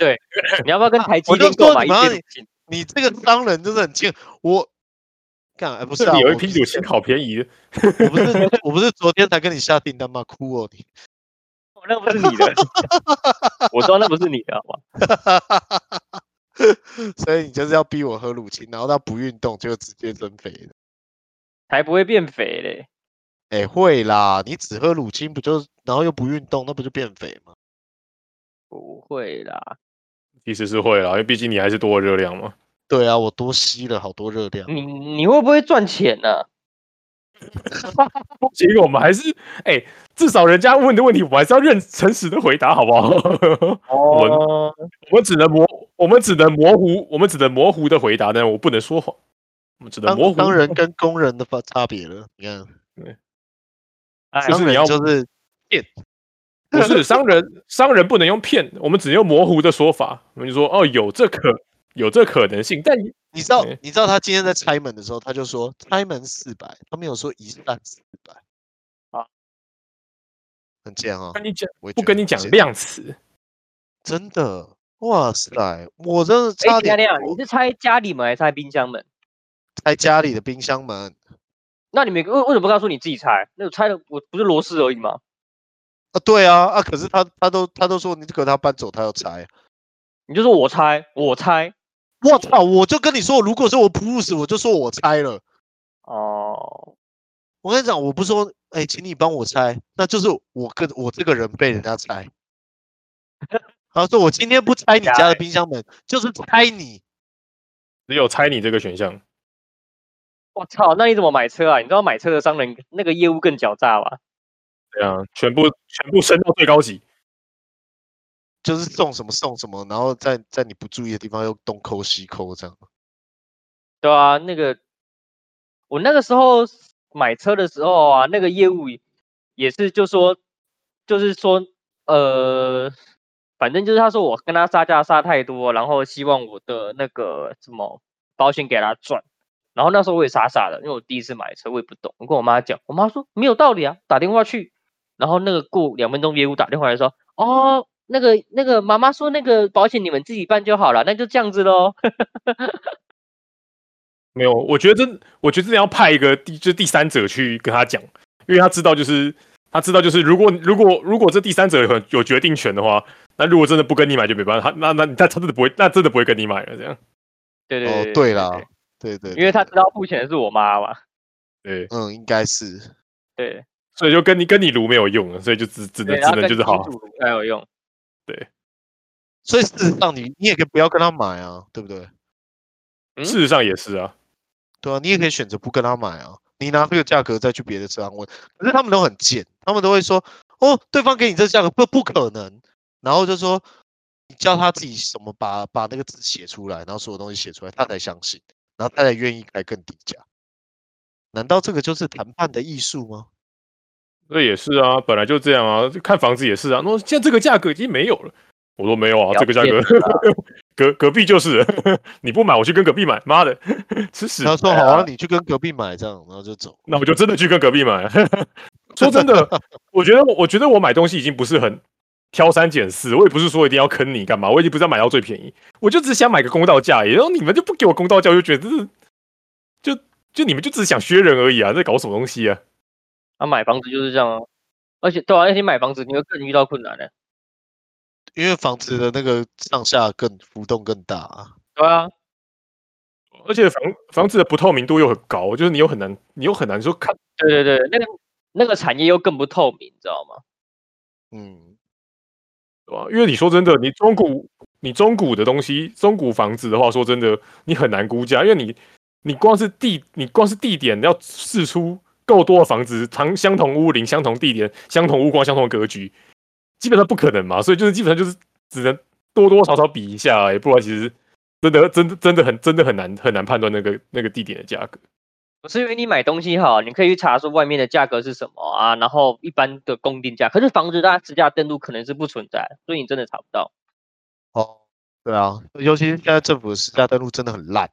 [0.00, 0.20] 对，
[0.64, 2.24] 你要不要跟 台积电购买一点？
[2.66, 4.68] 你这个商人真的很贱，我。
[5.60, 7.38] 干，不是啊，有一批乳清好便宜。
[7.38, 10.24] 我不是，我不是昨天才跟你下订单吗？
[10.24, 10.86] 哭哦你！
[11.74, 12.54] 哦，那不是你的，
[13.70, 14.80] 我说那不是你的，好吗？
[17.18, 20.72] 所以你就是要逼我喝乳清，然后他不运动就直接增肥了，
[21.68, 22.86] 才不会变肥嘞。
[23.50, 27.52] 哎、欸，会啦，你只喝乳清不就，然后又不运动，那不就变肥吗？
[28.66, 29.76] 不会啦，
[30.42, 32.54] 其实是会啦，因为毕竟你还是多热量嘛。
[32.90, 34.68] 对啊，我多吸了好多热量。
[34.68, 36.46] 你你会不会赚钱呢、啊？
[38.52, 43.08] 结果我们还是哎、欸，至少人家问的问题，我还是要认诚实的回答，好不好？
[43.96, 44.30] 我们
[45.10, 49.14] 我们只能模，我们只能模糊，我们只能模糊的回答，但我不能说谎。
[49.78, 52.26] 我们只能模糊商人跟工人的差别了。
[52.36, 53.16] 你看，对，
[54.48, 55.24] 就是你要就是
[55.68, 55.82] 骗，
[56.68, 60.24] 不是商人，商人不能用骗，我们只能用模糊的说法。
[60.34, 61.62] 我们就说哦，有这可。
[61.94, 68.34] 有这可能性，但你你知道，你知道他今天在拆门的时候，他就说拆门四百，他没有说一扇四百
[69.10, 69.26] 啊，
[70.84, 71.32] 很贱啊！
[71.32, 73.16] 跟你讲，不跟你讲量词，
[74.04, 76.96] 真的，哇塞，我真的差点。
[77.26, 79.04] 你是拆家里门还是拆冰箱门？
[79.84, 81.14] 拆家里的冰箱门。
[81.90, 83.48] 那你们为为什么不告诉你自己拆？
[83.56, 85.18] 那个拆的我不是螺丝而已吗？
[86.12, 89.48] 啊，对啊，啊，可是他他都他都说你这个他搬走，他要拆，
[90.26, 91.74] 你就说我拆，我拆。
[92.22, 92.62] 我操！
[92.62, 95.40] 我就跟你说，如果是我普鲁斯，我就说我拆了。
[96.02, 96.94] 哦，
[97.62, 102.28] 我跟你讲，我不说，哎、欸，请你帮我拆，那就是我跟我这个人被人家拆。
[103.92, 107.02] 他说我今天不拆你家的冰箱门，就是拆你，
[108.06, 109.20] 只有拆你这个选项。
[110.52, 110.94] 我操！
[110.96, 111.78] 那你怎么买车啊？
[111.78, 114.18] 你知道买车的商人那个业务更狡诈吧？
[114.92, 117.00] 对啊，全部全部升到最高级。
[118.62, 122.76] 就是送什么送什么，然后在在你不注意的地方又东抠西抠这样。
[124.00, 124.78] 对啊，那个
[125.88, 126.64] 我那个时候
[127.12, 128.86] 买车的时候啊，那个业务
[129.54, 130.36] 也是就说，
[131.06, 131.62] 就是说，
[132.06, 132.90] 呃，
[133.58, 138.00] 反正就是他说我跟他杀价杀太多，然后希望我的那个什么
[138.36, 139.22] 保险给他赚。
[139.72, 142.14] 然后那时候我也傻傻的，因为我第一次买车，我也不懂。
[142.18, 144.72] 我跟我妈讲，我妈说没有道理啊，打电话去。
[145.16, 151.94] 然后那个过两分钟业务打电话来说，哦，那个那个妈妈说那个保险你们自己办就好了，那就这样子喽。
[154.34, 158.02] 没有，我觉得真，我觉得真的要派一个第就第三者去跟他讲，
[158.46, 159.34] 因为他知道就是
[159.70, 163.04] 他知道就是如果如果如果这第三者有有决定权的话，
[163.36, 166.96] 那如果真的不跟你买就没办法，他那那他他真的不会，那真的不会跟你买了这样。
[167.68, 168.50] 对对对，哦，对啦。
[168.98, 170.94] 对，对对，因为他知道付钱的是我妈嘛。
[171.62, 172.80] 对，嗯，应该是。
[173.36, 176.82] 对，所以就跟你跟你卢没有用了，所以就只只能只能就是好。
[177.20, 177.66] 才有用。
[178.30, 178.48] 对。
[179.42, 182.08] 所以事实上你，你你也可以不要跟他买啊，对不对？
[183.16, 184.14] 嗯、事实上也是啊。
[184.80, 188.28] 对啊，你也可以选择不跟他买啊，你拿这个价格再去别的车行问。
[188.56, 190.24] 可是他们都很贱，他们都会说
[190.60, 192.60] ：“哦，对方给你这价格不不可能。”
[193.00, 193.62] 然后就说
[194.28, 198.40] ：“你叫他自己什么把把那个字写出来，然后所有东西写出来，他才相信。”
[198.76, 200.24] 然后他才愿意开更低价，
[201.32, 203.26] 难道这个就是谈判的艺术吗？
[204.30, 205.90] 那也是啊，本来就这样啊。
[206.02, 206.80] 看房子也是啊。
[206.84, 208.32] 那现在这个价格已经没有了。
[208.76, 209.82] 我说没有啊，这个价格
[210.74, 211.66] 隔隔壁就是，
[212.22, 213.20] 你不买我去跟隔壁买。
[213.26, 213.56] 妈的，
[214.12, 214.44] 吃屎！
[214.44, 216.78] 他说好啊，你去跟隔壁买这样，然后就走。
[216.86, 218.08] 那我就真的去跟隔壁买。
[218.96, 219.48] 说真的，
[219.92, 221.80] 我觉得我觉得我买东西已经不是很。
[222.32, 228.88] 挑三拣四，我也不是说一定要坑你干嘛，我已经不是要买到最便宜，我就只想买个公道价，然后你们就不给我公道价，我就觉得是，
[229.82, 229.98] 就
[230.32, 232.56] 就你们就只是想削人而已啊，在搞什么东西啊？
[233.40, 234.40] 啊，买房子就是这样啊，
[235.00, 237.06] 而且对啊，而且买房子你会更遇到困难呢，
[238.34, 241.56] 因为房子的那个上下更浮动更大啊。
[241.74, 242.06] 对啊，
[243.46, 247.16] 而且房房子的不透明度又很高，就是你又很难，你又很难说看。
[247.38, 248.04] 对对对，那个
[248.52, 250.42] 那个产业又更不透明，你知道吗？
[251.30, 251.76] 嗯。
[252.84, 254.50] 对啊因为你说真的，你中古，
[254.80, 258.76] 你中古的东西，中古房子的话，说真的，你很难估价，因为你，
[259.22, 261.98] 你光是地，你光是地点要试出
[262.30, 266.12] 够多的房子，同相同屋龄、相同地点、相同屋况、相同格局，
[266.78, 268.36] 基本上不可能嘛，所以就是基本上就是
[268.68, 268.96] 只能
[269.34, 271.12] 多多少少比一下，也不然其实
[271.60, 275.00] 真的真的真的很真的很难很难判断那个那个地点的价格。
[275.60, 280.48] 不是因为你买东西哈，你可以去查说外面的价格是什么啊，然后一般的公定价。
[280.48, 283.72] 可是房子它实价登录可能是不存在，所以你真的查不到。
[284.52, 284.78] 哦，
[285.22, 287.90] 对啊，尤其是现在政府的实价登录真的很烂，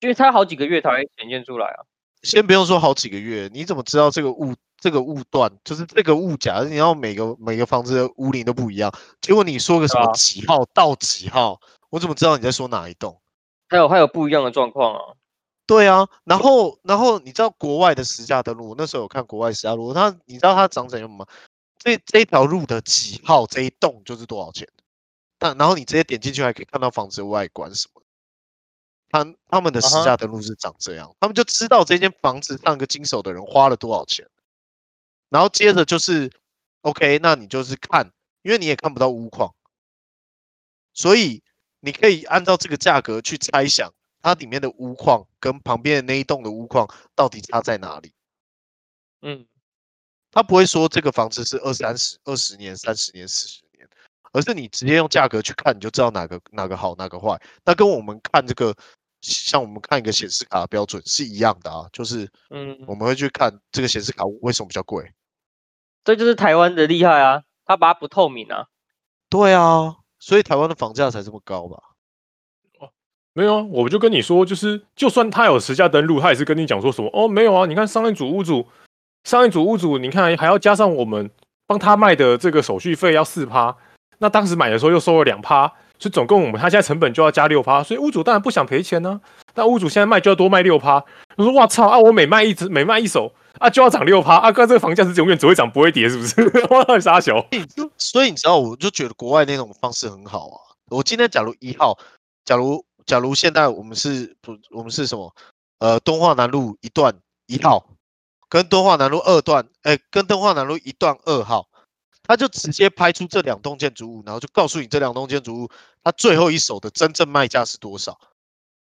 [0.00, 1.86] 因为它好几个月才会显现出来啊。
[2.26, 6.64] 先不用说好几个月，你怎么知道这个物这个物段就是这个物价？
[6.64, 13.20] 你要每个每个房子的屋龄都不一样，结果你说个什么几号到几号，我怎么知道你在说哪一栋？
[13.68, 15.00] 还有还有不一样的状况啊。
[15.68, 18.74] 对啊，然后然后你知道国外的实价登录？
[18.76, 21.26] 那时候有看国外实价录，它你知道它长怎样吗？
[21.78, 24.66] 这这条路的几号这一栋就是多少钱？
[25.38, 28.02] 但然后你直接点进去还可以看到房子的外观什么。
[29.08, 31.16] 他他们的实价登录是长这样，uh -huh.
[31.20, 34.28] 他们就知道这间房子上个经手的人花了多少钱。
[35.28, 36.30] 然后接着就是
[36.82, 39.54] ，OK，那你就是看，因为你也看不到屋况，
[40.92, 41.42] 所以
[41.80, 43.92] 你可以按照这个价格去猜想。
[44.22, 48.12] 它里面的屋况跟旁边的那一栋的屋况到底差在哪里？
[49.22, 49.46] 嗯，
[50.32, 53.88] 他不会说这个房子是二三十、二十年、三十年、四十年，
[54.32, 57.40] 而是你直接用价格去看，你就知道哪个哪个好，哪个坏。
[57.64, 58.74] 那跟我们看这个，
[59.20, 65.12] 像我们看一个显示卡的标准是一样的啊，就是嗯，我们会去看这个显示卡为什么比较贵。
[66.04, 68.66] 这就是台湾的厉害啊，它把它不透明啊。
[69.28, 71.76] 对啊，所以台湾的房价才这么高吧？
[72.78, 72.88] 哦
[73.32, 78.66] 没有啊，我就跟你说，就是就算他有实价登录，他也是跟你讲说什么哦，没有啊，你看上一组屋主，
[79.24, 81.30] 上一组屋主，你看还要加上我们
[81.66, 83.76] 帮他卖的这个手续费要四趴，
[84.18, 89.20] 那当时买的时候又收了两趴，所以总共我们他现在成本就要加六趴，所以屋主当然不想赔钱呢、
[89.54, 91.04] 但屋主现在卖就要多卖六趴，
[91.36, 96.42] 我说哇操啊，我每卖一只每卖一手啊就要涨六趴啊，哥这个房价是永远只会涨不会跌是不是？
[96.70, 97.44] 哇傻小，
[97.96, 100.58] 所以你知道我就觉得国外那种方式很好啊，
[100.90, 101.96] 我今天假如一号，
[102.44, 102.84] 假如。
[103.06, 105.32] 假如现在我们是不，我们是什么？
[105.78, 107.14] 呃，敦化南路一段
[107.46, 107.86] 一号，
[108.48, 111.68] 跟敦化南路二段，哎、跟敦化南路一段二号，
[112.26, 115.70] 他就直接拍出这两栋建筑物，然后就告诉你这两栋建筑物
[116.02, 118.18] 它最后一手的真正卖价是多少？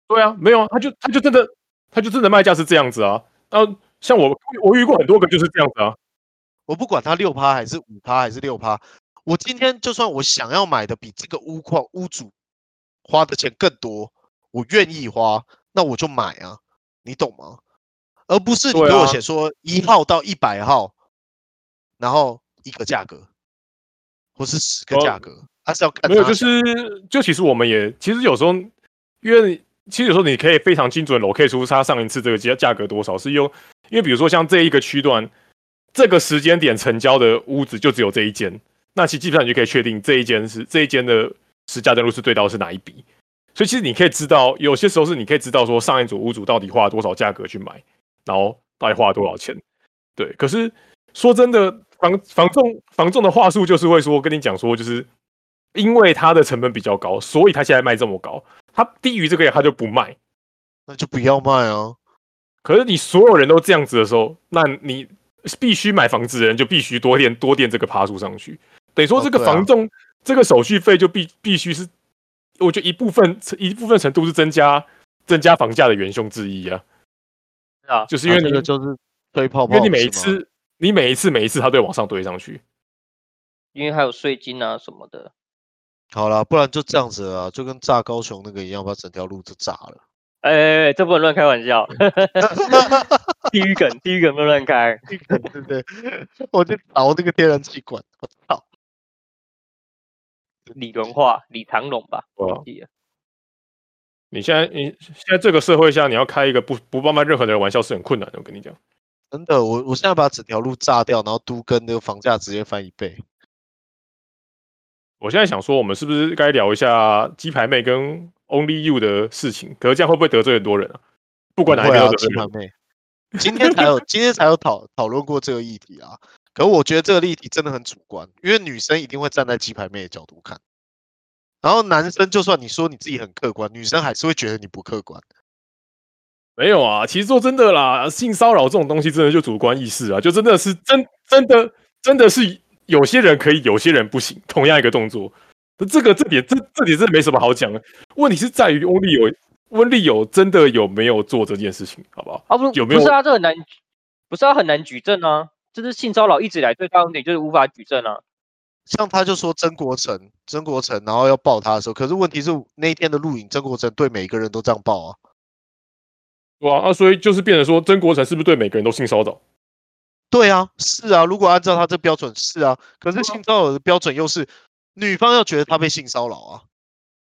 [0.07, 1.47] 对啊，没有啊，他就他就真的
[1.91, 3.23] 他就真的卖价是这样子啊。
[3.51, 3.61] 啊，
[4.01, 5.95] 像我我遇过很多个就是这样子啊。
[6.67, 8.81] 我不管他六趴还是五趴还是六趴，
[9.25, 12.33] 我今天就算我想要买的比这个屋况屋主。
[13.11, 14.13] 花的钱更多，
[14.51, 16.59] 我愿意花，那我就买啊，
[17.05, 17.61] 你懂吗？
[18.27, 20.95] 而不是你给我写说一号到一百号，
[21.97, 23.27] 然后一个价格，
[24.39, 26.63] 或是十个价格，还、哦、是要看没有，就是
[27.11, 28.55] 就其实我们也其实有时候，
[29.21, 33.45] 因为其实有时候你可以非常精准 locate 出它上一次这个价价格多少，是用
[33.91, 35.29] 因为比如说像这一个区段，
[35.93, 38.61] 这个时间点成交的屋子就只有这一间，
[38.95, 41.29] 那其实基本上你就可以确定这一间是这一间的
[41.67, 43.05] 实价登录是对到是哪一笔，
[43.55, 47.83] 所以其实你可以知道，有些时候是你可以知道说上一组屋主到底花了多少价格去买，
[48.25, 49.61] 然后到底花了多少钱，
[50.15, 50.71] 对，可是
[51.13, 51.81] 说真的。
[51.99, 55.05] 房房仲房仲的话术就是会说，跟你讲说，就是
[55.75, 58.43] 因为它的成本比较高，所以它现在卖这么高。
[58.73, 60.17] 它低于这个它就不卖，
[60.87, 61.95] 那就不要卖啊。
[62.63, 65.09] 可是你所有人都这样子的时候，那你
[65.59, 68.59] 必须买房子的人就必须多垫多垫这个趴数上去。
[68.95, 69.91] 等于说这个房仲、哦啊、
[70.23, 71.89] 这个手续费就必必须是，
[72.61, 74.85] 我觉得一部分一部分程度是增加
[75.27, 76.85] 增加房价的元凶之一啊。
[77.89, 78.97] 啊，就是因为你、啊、就是
[79.35, 80.49] 吹泡泡，因为你每一次。
[80.79, 82.63] 你每一次每一次，它都会往上堆上去，
[83.73, 85.33] 因为还有税金啊什么的。
[86.11, 90.05] 好了，不然就这样子啊，就跟炸高雄那个一样，把整条路都炸了。
[90.41, 91.87] 哎哎哎，这不能乱开玩笑。
[93.51, 94.97] 地狱梗，地狱梗不能乱开。
[95.07, 95.85] 对对对，
[96.53, 98.65] 我就熬那个天然气管，我操！
[100.75, 102.25] 李荣化，李长龙吧？
[102.37, 102.89] 忘记了。
[104.29, 108.75] 你现在，你现在这个社会下，你要开一个不不帮忙任何人的玩笑是很困难的，我跟你讲。
[109.31, 113.23] 真的，我我现在把整条路炸掉，然后都跟那个房价直接翻一倍。
[115.19, 119.77] 我现在想说，我们是不是该聊一下鸡排妹跟 Only You 的事情？
[119.79, 121.01] 可是这样会不会得罪很多人啊？
[121.55, 122.29] 不管哪一个都得罪。
[122.29, 122.73] 鸡排妹，
[123.39, 126.19] 今天才有 今天才有讨讨论过这个议题啊。
[126.55, 130.59] 可是我觉得这个议题真的很主观，因为女生一定会站在鸡排妹的角度看，
[131.61, 135.21] 然后男生就算你说你自己很客观，女生还是会觉得你不客观。
[136.59, 144.37] 没有啊，其实说真的啦，性骚扰这种东西真的就主观意识啊，就真的是真真的真的是有些人可以，有些人不行。
[144.49, 145.33] 同样一个动作，
[145.89, 147.81] 这个这点这这点真的没什么好讲的。
[148.17, 149.33] 问题是在于翁立友
[149.69, 152.45] 翁立友真的有没有做这件事情，好不好？
[152.49, 153.01] 啊不，有没有？
[153.01, 153.55] 不是啊，这很难，
[154.29, 155.47] 不是啊，很难举证啊。
[155.73, 158.19] 就是性骚扰一直以来最大问题就是无法举证啊。
[158.85, 160.19] 像他就说曾国城，
[160.49, 165.15] 曾国城，然后要抱他的时候，可是问题是那一天的录影，曾国城对每个人都这样抱啊。
[166.61, 166.93] 哇啊！
[166.93, 169.41] 所以就是变成说，曾国成是不是对每个人都性骚扰？
[170.31, 171.25] 对啊，是啊。
[171.25, 174.47] 如果按照他这标准是啊，可是性骚扰的标准又是
[174.95, 176.63] 女方要觉得他被性骚扰啊。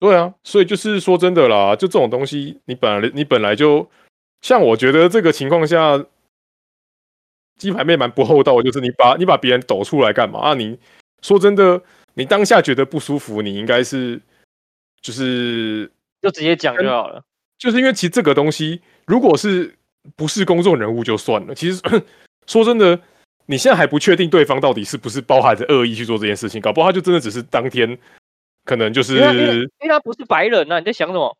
[0.00, 3.88] 对啊，所以就是说真的啦，就这种东西，你本来你本来就
[4.42, 6.04] 像我觉得这个情况下，
[7.58, 10.54] 鸡排妹蛮不厚道，就是你把你把别人抖出来干嘛啊？
[10.54, 10.78] 你
[11.22, 11.80] 说真的，
[12.14, 14.20] 你当下觉得不舒服，你应该是
[15.00, 17.22] 就是就直接讲就好了。
[17.56, 19.74] 就是因为其实这个东西，如果是
[20.14, 21.54] 不是公众人物就算了。
[21.54, 21.82] 其实
[22.46, 22.98] 说真的，
[23.46, 27.98] 你现在还不确定对方到底是不是包含着恶意去做这件事情，搞不好他就真的只是当天
[28.64, 31.36] 可能就是因为，因为他不是白人啊，你在想什么？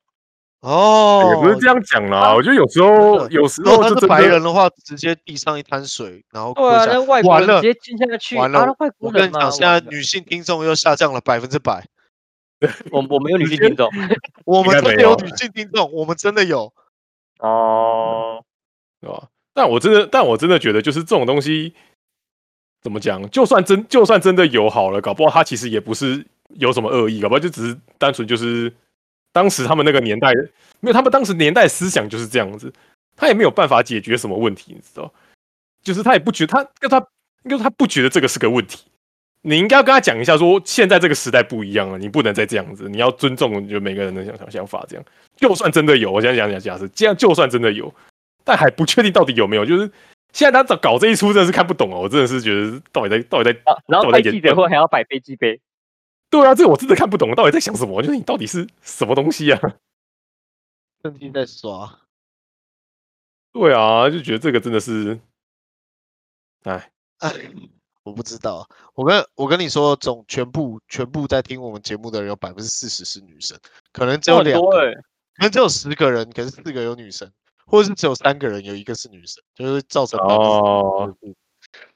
[0.61, 2.35] 哦，也不是这样讲啦。
[2.35, 8.66] 我觉得有时候有时候他是白人的话，直接地上一滩水，然后对啊，那外国人直接进下去，完了。
[8.98, 11.85] 我跟你讲，现在女性听众又下降了百分之百。
[12.90, 13.88] 我我没有女性听众，
[14.44, 16.72] 我们真的有女性听众，我们真的有
[17.38, 18.44] 哦，
[19.01, 19.29] 对吧？
[19.55, 21.72] 但我真的，但我真的觉得，就是这种东西
[22.81, 23.29] 怎么讲？
[23.31, 28.72] 就算真，就算真的有好了，搞不好他其实也不是有什么恶意，搞不好就只是单纯就是
[29.33, 30.33] 当时他们那个年代
[30.81, 32.72] 没有，他们当时年代思想就是这样子，
[33.16, 35.12] 他也没有办法解决什么问题，你知道？
[35.83, 37.07] 就是他也不觉得他，因为他
[37.44, 38.85] 因为他不觉得这个是个问题。
[39.42, 44.85] 你应该要跟他讲一下，说现在这个时代不一样了，你不能再这样子，你要尊重就每个人的想想想法。
[44.88, 45.05] 这样，
[45.37, 47.92] 就算真的有，我现在讲讲假设，这样就算真的有，
[48.44, 49.64] 但还不确定到底有没有。
[49.64, 49.90] 就是
[50.33, 52.01] 现在他搞这一出，真的是看不懂哦。
[52.01, 55.61] 我真的是觉得到底在到底在，啊、然后开记者会还要摆飞机杯。
[56.29, 58.03] 对啊，这个我真的看不懂，到底在想什么？
[58.03, 59.61] 就是你到底是什么东西啊？
[61.03, 62.01] 趁机在刷。
[63.53, 65.20] 对啊，就觉得这个真的是，
[66.64, 67.33] 哎哎。
[68.09, 73.59] 我不知道，我跟我跟你说，总全部全部在听我们节目的人有百分之四十是女生，
[73.92, 74.94] 可能只有两个，欸、
[75.37, 77.31] 可能只有十个人，可是四个有女生，
[77.66, 81.14] 或者是只有三个人有一个是女生，就是造成哦，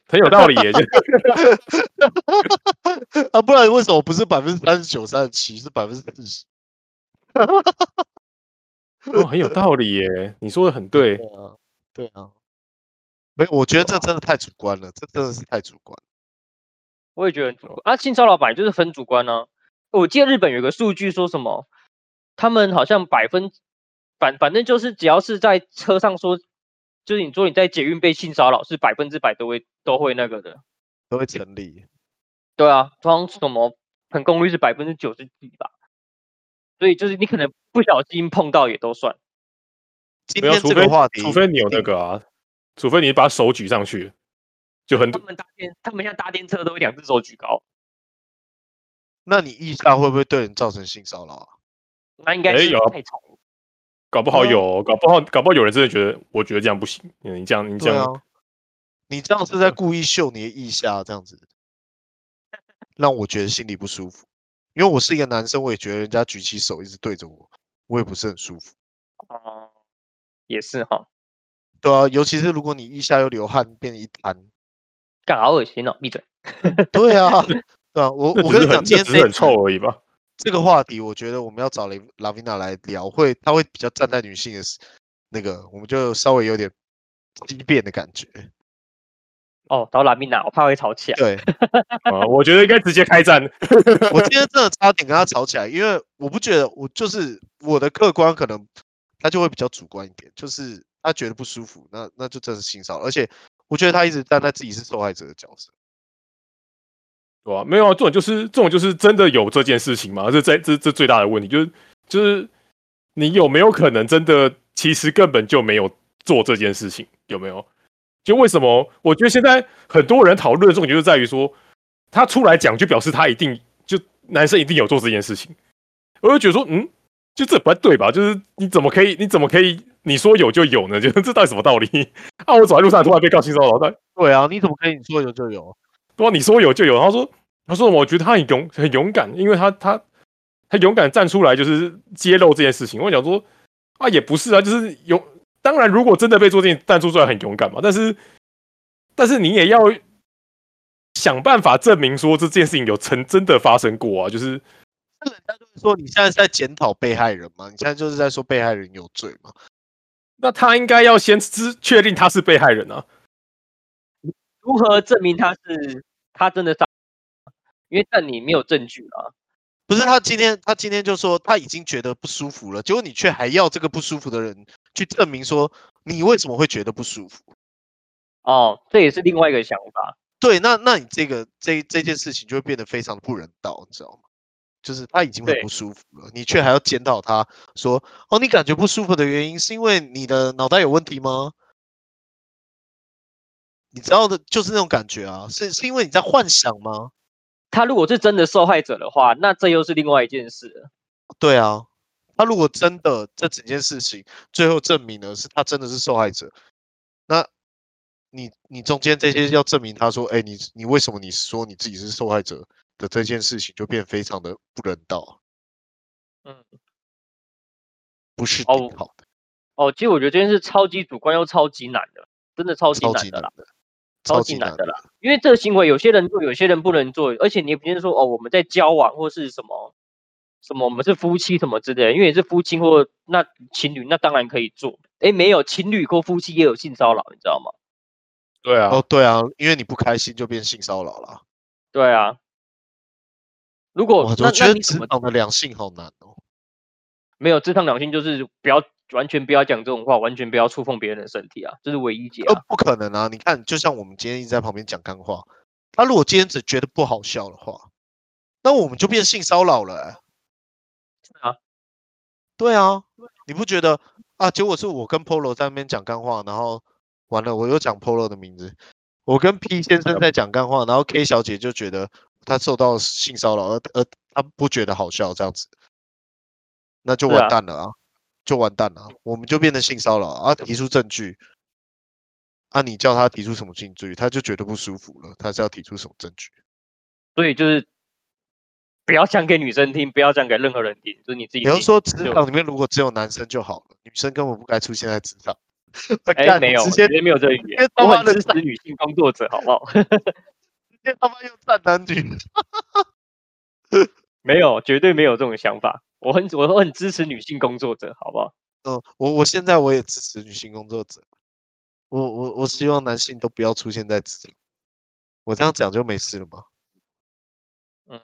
[0.07, 0.71] 很有道理耶，
[3.33, 6.45] 啊，不然为什么不是百分之三十九、三十七，是百分之四十？
[9.11, 11.57] 哦，很有道理耶，你说的很对，对啊，
[11.95, 12.29] 对啊。
[13.35, 15.99] 没，我觉得这真的太主观了，这真的是太主观。
[17.15, 19.47] 我也觉得很主观啊，性骚扰本来就是分主观呢、啊。
[19.91, 21.67] 我记得日本有个数据说什么，
[22.37, 23.51] 他们好像百分
[24.19, 26.39] 反反正就是只要是在车上说，
[27.05, 30.61] 就是你说你在捷运被性骚扰，是百分之百都会都会那个的，
[31.09, 31.85] 都会成立。
[32.57, 33.77] 对啊，通常什么
[34.11, 35.71] 成功率是百分之九十几吧，
[36.79, 39.17] 所以就是你可能不小心碰到也都算。
[40.27, 42.23] 今天这个话题，除非你有那个啊，
[42.77, 44.13] 除非你把手举上去，
[44.87, 45.21] 就很多。
[45.21, 47.63] 他们搭电，他们像搭电车都会两只手举高。
[49.25, 51.49] 那你腋下会不会对人造成性骚扰啊？
[52.17, 53.39] 那应该是太吵了。
[54.11, 57.13] 搞不好有，搞不好搞不好有人真的觉得，我觉得这样不行。
[57.21, 58.23] 你这样，你这样，啊、
[59.09, 61.39] 你这样是在故意秀你的腋下，这样子
[62.97, 64.27] 让我觉得心里不舒服。
[64.75, 67.51] 因为我是一个男生，我也觉得人家举起手一直对着我，
[67.87, 68.75] 我也不是很舒服。
[69.29, 69.71] 哦、嗯，
[70.47, 71.09] 也是哈。
[71.83, 74.35] 对啊，尤其是如果你腋下又流汗变一滩，
[75.27, 75.95] 干好恶心哦！
[76.01, 76.23] 闭嘴。
[76.91, 77.31] 对啊。
[77.93, 79.99] 对啊，我我跟你讲，今天只是很臭而已吧。
[80.39, 84.63] 这个话题，我觉得我们要找雷拉维娜来聊，会她会比较站在女性的
[85.29, 86.71] 那个，我们就稍微有点
[87.47, 88.27] 激辩的感觉。
[89.69, 91.17] 哦，找拉维娜，我怕会吵起来。
[91.19, 91.37] 对，
[92.05, 93.43] 啊，我觉得应该直接开战。
[94.13, 98.67] 我今天真的差点跟她吵起来，因为我不觉得，我就是我的客观可能
[99.21, 103.29] 他就会比较主观一点，就是他觉得不舒服，那那就真是性骚扰，而且
[103.69, 105.73] 我觉得他一直站在自己是受害者的角色。
[107.45, 107.65] 对吧、啊？
[107.65, 110.31] 没有啊，这种就是这种就是真的有这件事情吗？
[110.31, 111.71] 这这这这最大的问题就是
[112.07, 112.49] 就是
[113.15, 115.91] 你有没有可能真的其实根本就没有
[116.25, 117.05] 做这件事情？
[117.27, 117.67] 有没有？
[118.23, 118.89] 就为什么？
[119.03, 121.53] 我觉得现在很多人讨论的重点就是在于说
[122.13, 123.99] 他出来讲，就表示他一定就
[124.29, 125.53] 男生一定有做这件事情。
[126.21, 126.89] 我就觉得说，嗯，
[127.35, 128.13] 就这不太对吧？
[128.13, 129.17] 就是你怎么可以？
[129.19, 129.85] 你怎么可以？
[130.05, 131.01] 你说有就有呢？
[131.01, 132.13] 就 这到底什么道理？
[132.47, 134.97] 啊，我走在路上突然被告性骚扰，对对啊，你怎么可以？
[134.97, 135.77] 你说有就有？
[136.17, 137.01] 对啊，你说有就有。
[137.01, 137.31] 他说
[137.67, 140.01] ：“他说我觉得他很勇，很勇敢，因为他他
[140.69, 143.43] 他勇敢站出来，就是揭露这件事情。”我想说
[143.99, 145.23] 啊，也不是啊，就是勇。
[145.63, 147.79] 当然，如果真的被做这件，站出来很勇敢嘛。
[147.81, 148.17] 但是，
[149.15, 149.79] 但是你也要
[151.15, 154.29] 想办法证明说这件事情有曾真的发生过啊。
[154.29, 154.61] 就是，
[155.21, 157.69] 那人家就是说，你现在是在检讨被害人吗？
[157.71, 159.53] 你现在就是在说被害人有罪吗？
[160.43, 163.07] 那他应该要先知确定他是被害人啊。
[164.61, 166.85] 如何证明他是他真的杀？
[167.89, 169.31] 因为但你没有证据啊。
[169.87, 175.71] 不是他今天，他今天就说他已经觉得不舒服了，结果你却还要这个不舒服的人去证明说
[176.03, 177.41] 你为什么会觉得不舒服？
[178.43, 180.17] 哦，这也是另外一个想法。
[180.41, 184.29] 对，那那你这个这这件事情就会变得非常不人道，你知道吗？
[184.83, 191.53] 就是他已经很不舒服了，你却还要检讨他说哦，你感觉不舒服的原因是因为你的脑袋有问题吗？
[193.91, 197.11] 你知道的，就是那种感觉啊，是是因为你在幻想吗？
[197.71, 200.91] 他如果是真的受害者的话，那这又是另外一件事了。
[201.39, 201.83] 对啊，
[202.37, 206.53] 他如果真的这整件事情最后证明了是他真的是受害者，
[207.27, 207.47] 那
[208.31, 212.67] 你你中间这些要证明他说，哎，你你为什么你说你自己是受害者
[212.99, 215.41] 的这件事情就变非常的不人道？
[216.45, 216.65] 嗯，
[218.37, 219.25] 不是挺好的
[219.75, 219.87] 哦。
[219.87, 223.53] 哦，其实我觉得这件事超级主观又超级难的，真的超级难的啦。
[224.25, 229.97] 超级难的啦，因为这个行为有些人做，有些人不能做，而且你也不是说哦，我们在交往或是什么
[230.61, 234.97] 什么，我们是夫妻什么之类的，因为是夫妻或那情侣，那当然可以做。
[235.19, 237.73] 哎，没有情侣或夫妻也有性骚扰，你知道吗？
[238.63, 241.43] 对啊，哦对啊，因为你不开心就变性骚扰了。
[241.91, 242.37] 对啊，
[243.93, 246.37] 如果我觉得职场的两性好难哦。
[247.39, 248.83] 没有职场两性就是不要。
[249.13, 252.63] 完全不要讲这种话，完全不要触碰别人的身体啊，这是唯一解啊。
[252.67, 253.29] 不可能啊！
[253.31, 255.45] 你看，就像我们今天一直在旁边讲干话，
[255.93, 257.91] 他如果今天只觉得不好笑的话，
[258.63, 261.47] 那我们就变性骚扰了、欸。
[261.47, 261.57] 啊？
[262.57, 263.03] 对啊，
[263.47, 264.01] 你不觉得
[264.39, 264.51] 啊？
[264.51, 266.83] 结果是我跟 Polo 在那边讲干话，然后
[267.29, 268.75] 完了，我又讲 Polo 的名字。
[269.25, 272.09] 我跟 P 先生在讲干话，然后 K 小姐就觉得
[272.45, 275.67] 她受到性骚扰，而而他不觉得好笑，这样子，
[277.03, 277.87] 那就完蛋了啊！
[278.45, 280.55] 就完蛋了，我们就变成性骚扰啊！
[280.55, 281.39] 提出证据，
[282.71, 285.35] 啊，你叫他提出什么证据，他就觉得不舒服了。
[285.39, 286.51] 他是要提出什么证据？
[287.35, 287.87] 所以就是
[289.05, 291.65] 不要讲给女生听，不要讲给任何人听，就是你自己。
[291.65, 295.57] 比方说职场里面如果只有男生就好了，女生根本不该出现在职场。
[296.25, 297.89] 哎、 欸，没有，直接没有这个语言。
[297.97, 299.85] 我很支持女性工作者，好不好？
[301.19, 302.37] 他妈又站男女。
[304.43, 306.03] 没有，绝对没有这种想法。
[306.19, 308.55] 我很我很支持女性工作者，好不好？
[308.85, 311.23] 嗯，我我现在我也支持女性工作者。
[312.09, 314.53] 我我我希望男性都不要出现在职场。
[315.45, 316.65] 我这样讲就没事了吗？
[318.07, 318.21] 嗯，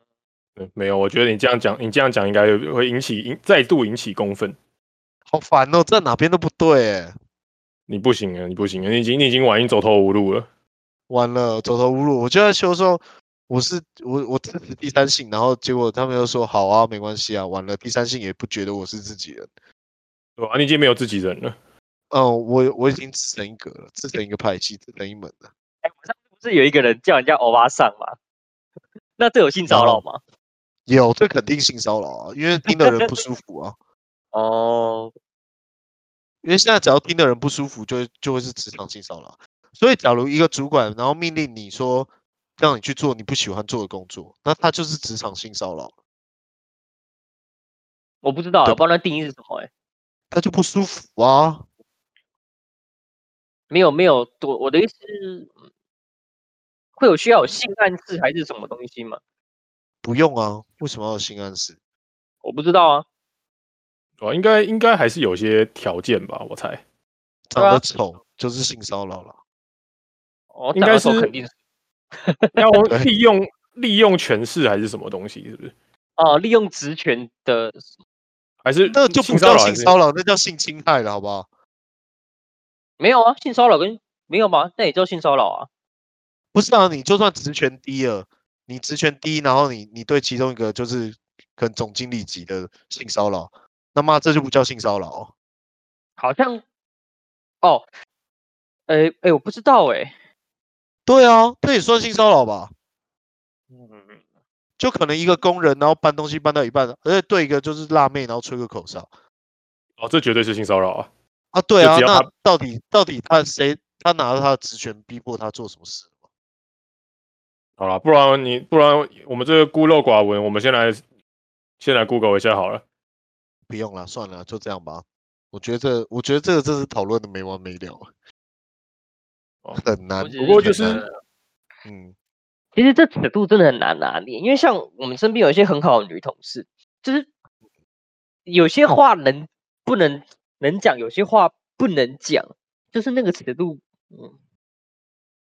[0.54, 0.98] 对，没有。
[0.98, 4.54] 我觉得你这样讲，你这样讲应该会引起引再度引起公愤。
[5.24, 7.14] 好烦哦，在哪边都不对哎。
[7.86, 10.48] 你不行啊，你不行啊，你已经你已经晚已经走投无路了。
[11.08, 12.20] 完了，走投无路。
[12.20, 13.00] 我就在说说。
[13.48, 19.48] 我是我我支持第三性，然后结果他们又说好啊，没关系啊，完了第三性也不觉得我是自己人，
[20.36, 20.52] 对吧？
[20.58, 21.56] 你已经没有自己人了。
[22.10, 25.50] 嗯，我我已经自成一格了，自成一个派系，自成一门了。
[25.80, 28.18] 哎，我上次不是有一个人叫人家欧巴桑吗？
[29.16, 30.20] 那这有性骚扰吗？
[30.84, 33.74] 有，这肯定性骚扰啊，因为听的人不舒服啊。
[34.32, 35.10] 哦，
[36.42, 39.38] 因为现在只要听的人不舒服就，就就会是职场性骚扰。
[39.72, 42.08] 所以，假如一个主管然后命令你说。
[42.60, 45.88] 让你去做你不喜欢做的工作，那他就是职场性骚扰。
[48.18, 49.64] 我不知道，我不知道那定义是什么、欸。
[49.64, 49.70] 哎，
[50.28, 51.64] 他就不舒服啊。
[53.68, 55.48] 没有没有，我我的意思是，
[56.96, 59.20] 会有需要有性暗示还是什么东西吗？
[60.02, 61.78] 不用啊，为什么要有性暗示？
[62.42, 63.04] 我不知道啊。
[64.18, 66.84] 哦，应该应该还是有些条件吧，我猜。
[67.50, 69.36] 长得丑就是性骚扰了。
[70.58, 71.52] 哦，应该是肯定是。
[72.54, 72.70] 要
[73.04, 75.44] 利用利用权势还是什么东西？
[75.44, 75.74] 是不是？
[76.16, 77.72] 哦，利用职权的，
[78.64, 81.48] 还是那就不叫性骚扰，那叫性侵害了，好不好？
[82.96, 84.72] 没有啊，性骚扰跟没有吗？
[84.76, 85.68] 那也叫性骚扰啊。
[86.50, 88.26] 不是啊，你就算职权低了，
[88.66, 91.14] 你职权低，然后你你对其中一个就是
[91.54, 93.52] 可能总经理级的性骚扰，
[93.92, 95.36] 那么这就不叫性骚扰。
[96.16, 96.62] 好像
[97.60, 97.86] 哦，
[98.86, 100.14] 哎哎，我不知道哎。
[101.08, 102.68] 对啊，这也算性骚扰吧？
[103.70, 103.88] 嗯，
[104.76, 109.08] 就可能一个工人，然后搬东西搬到一半，而且对一个就是辣妹，然后吹个口哨。
[109.96, 111.10] 哦，这绝对是性骚扰啊！
[111.52, 116.04] 啊，对啊，那到底到底他谁他拿着他的职权逼迫他做什么事？
[117.76, 120.92] 好了，不然你不然我们这个孤陋寡闻，我们先来
[121.78, 122.84] 先来 Google 一下好了。
[123.66, 125.02] 不用了，算了，就这样吧。
[125.48, 127.98] 我觉得这我觉得这个真是讨论的没完没了。
[129.74, 130.84] 很难，不过就是，
[131.84, 132.14] 嗯，
[132.74, 136.66] 其实这尺度真的很难拿捏，因为像我们身边有一些很好的女同事，
[137.02, 137.28] 就是
[138.44, 139.48] 有些话能
[139.84, 140.22] 不能
[140.58, 142.44] 能讲，有些话不能讲，
[142.92, 144.38] 就是那个尺度，嗯，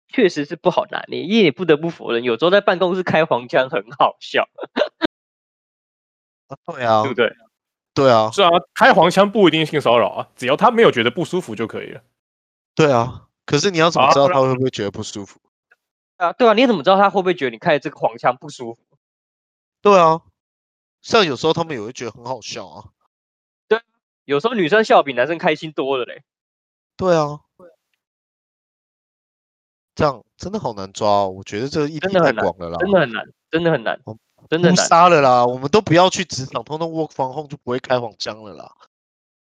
[0.09, 1.23] 确实是不好拿捏。
[1.23, 4.49] 也不得不否认，有时候在办公室开黄腔很好笑。
[6.67, 7.33] 对啊，对不对？
[7.95, 12.03] 对啊，是啊，开黄腔不一定性骚扰啊，只要他没有觉得不舒服就可以了。
[12.75, 13.29] 对啊。
[13.45, 15.41] 可是你要怎么知道他会不会觉得不舒服？
[16.17, 18.81] 啊，对啊，你怎么知道他会不会觉得你开的这个黄腔不舒服？
[19.81, 20.23] 对啊，
[21.01, 22.91] 像有时候他们也会觉得很好笑啊。
[23.67, 23.81] 对，
[24.25, 26.23] 有时候女生笑比男生开心多了嘞。
[26.97, 27.41] 对啊，
[29.95, 34.01] 这样真的好难抓哦，我觉得这个议题太广了啦，真的很难，真的很难，
[34.49, 34.87] 真的很难。
[34.87, 38.73] 杀了啦，我们都不要去职场，通通 work from home 就不会开黄腔了啦。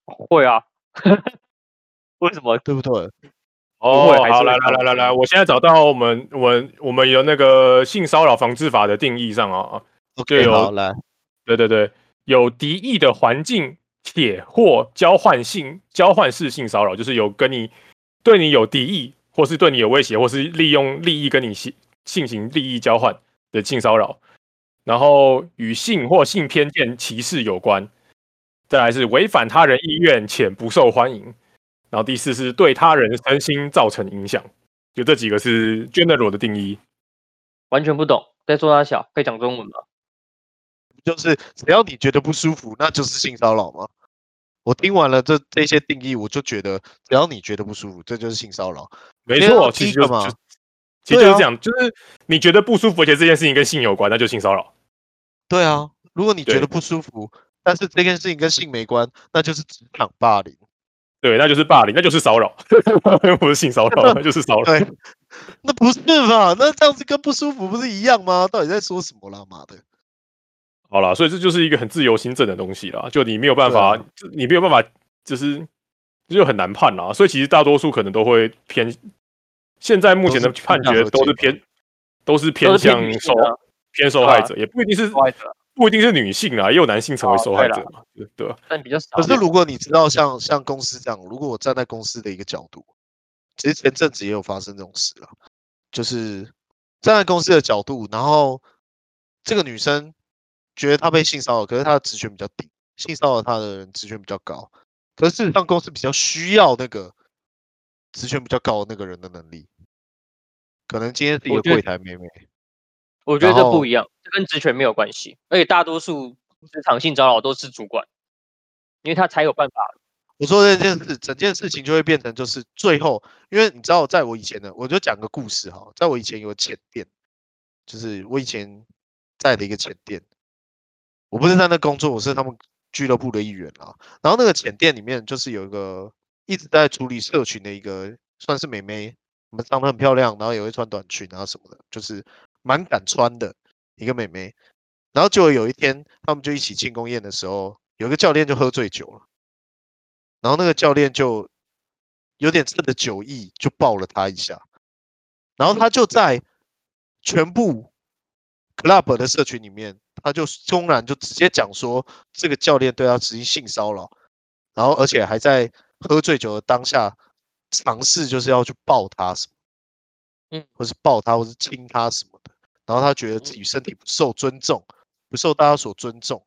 [0.05, 0.65] 会啊，
[2.19, 2.57] 为什么？
[2.57, 3.09] 对不对？
[3.85, 9.79] 哦，好，来来来来来，我现在找到我们我们我们有那个性骚扰防治法的定义上啊
[10.15, 10.91] ，OK，有好来，
[11.45, 11.91] 对对对，
[12.23, 17.69] 有敌意的环境且或交换性交换式性骚扰，就是有跟你
[18.23, 21.71] 对你有敌意，或是对你有威胁，或是利用利益跟你性
[22.03, 23.15] 进行利益交换
[23.51, 24.17] 的性骚扰，
[24.83, 27.87] 然后与性或性偏见歧视有关，
[28.67, 31.35] 再来是违反他人意愿且不受欢迎。
[31.95, 34.43] 然后第四是对他人身心造成影响，
[34.93, 36.77] 就这几个是 general 的定义。
[37.69, 39.79] 完全不懂，在说他小，可以讲中文吗？
[41.05, 43.87] 就是只要你觉得不舒服，那就是性骚扰吗？
[44.63, 46.77] 我听完了这这些定义，我就觉得
[47.07, 48.91] 只要你觉得不舒服，这就是性骚扰。
[49.23, 50.29] 没错，其实就是嘛，
[51.05, 54.73] 其实就是这样，就是你觉得不舒服，而且这件事情跟性有关，那就是性骚扰。
[55.47, 57.31] 对啊，如果你觉得不舒服，
[57.63, 60.53] 但是这件事情跟性没关，那就是职场霸凌。
[61.25, 62.55] 对，那就是霸凌，那就是骚扰，
[63.39, 64.65] 不是性骚扰，那就是骚扰。
[64.65, 64.87] 对，
[65.63, 66.53] 那不是嘛？
[66.55, 68.47] 那这样子跟不舒服不是一样吗？
[68.51, 69.43] 到底在说什么啦？
[69.49, 69.75] 妈的！
[70.87, 74.87] 好了，所以这就是一个很自由心证的东西啦，就你没有办法，啊、你没有办法，
[75.23, 75.67] 就是
[76.27, 77.11] 就很难判啦。
[77.11, 78.95] 所以其实大多数可能都会偏，
[79.79, 81.59] 现在目前的判决都是偏，
[82.23, 83.33] 都是偏向受
[83.93, 85.54] 偏受害者，也不一定是受害者。
[85.75, 88.57] 不一定是女性啊，也有男性成为受害者嘛，哦、对，对吧？
[88.69, 89.17] 但比较少。
[89.17, 92.85] 可是如果你知道像，像像公司这样，如果我站在公司的一个角度，
[93.57, 95.29] 其实前阵子也有发生这种事啊，
[95.91, 96.43] 就是
[97.01, 98.61] 站在公司的角度，然后
[99.43, 100.13] 这个女生
[100.75, 104.71] 觉得她被性骚扰，可是她的职权比较低，性骚扰她的人职权比较高，
[105.15, 107.13] 可是事实上公司比较需要那个
[108.13, 109.67] 职权比较高的那个人的能力，
[110.87, 112.25] 可能今天是一个柜台妹妹。
[113.25, 116.35] 我觉得这不一样，这跟职权没有关系，而且大多数
[116.71, 118.07] 职场性骚扰都是主管，
[119.03, 119.81] 因为他才有办法。
[120.37, 127.05] 我说这件事，整件事情就会变成就是最后，因为你知道，在我以前呢，我就讲个故事哈，在我以前有前店，
[127.85, 128.83] 就是我以前
[129.37, 130.21] 在的一个前店，
[131.29, 132.57] 我不是在那工作，我是他们
[132.91, 133.95] 俱乐部的一员啊。
[134.23, 136.11] 然后那个前店里面就是有一个
[136.47, 139.15] 一直在处理社群的一个，算是美眉，
[139.51, 142.25] 我们长得很漂亮，然后也会穿短裙啊什么的，就是
[142.61, 143.55] 蛮敢穿的
[143.95, 144.53] 一个妹妹。
[145.13, 149.25] 然后就有一天，他们就一起庆功宴的时候，有一个教练就喝醉酒了，
[150.41, 151.49] 然后那个教练就
[152.37, 154.61] 有点趁着酒意就抱了他一下，
[155.55, 156.41] 然后他就在
[157.21, 157.93] 全部
[158.75, 164.11] club 的社群里面，他就公然就直接讲说这个教练对他执行性骚扰，
[164.73, 165.71] 然后而且还在
[166.01, 167.15] 喝醉酒的当下
[167.71, 172.51] 尝试就是要去抱他什么，嗯，或是抱他，或是亲他什么的，
[172.85, 174.85] 然后他觉得自己身体不受尊重，
[175.29, 176.45] 不受大家所尊重。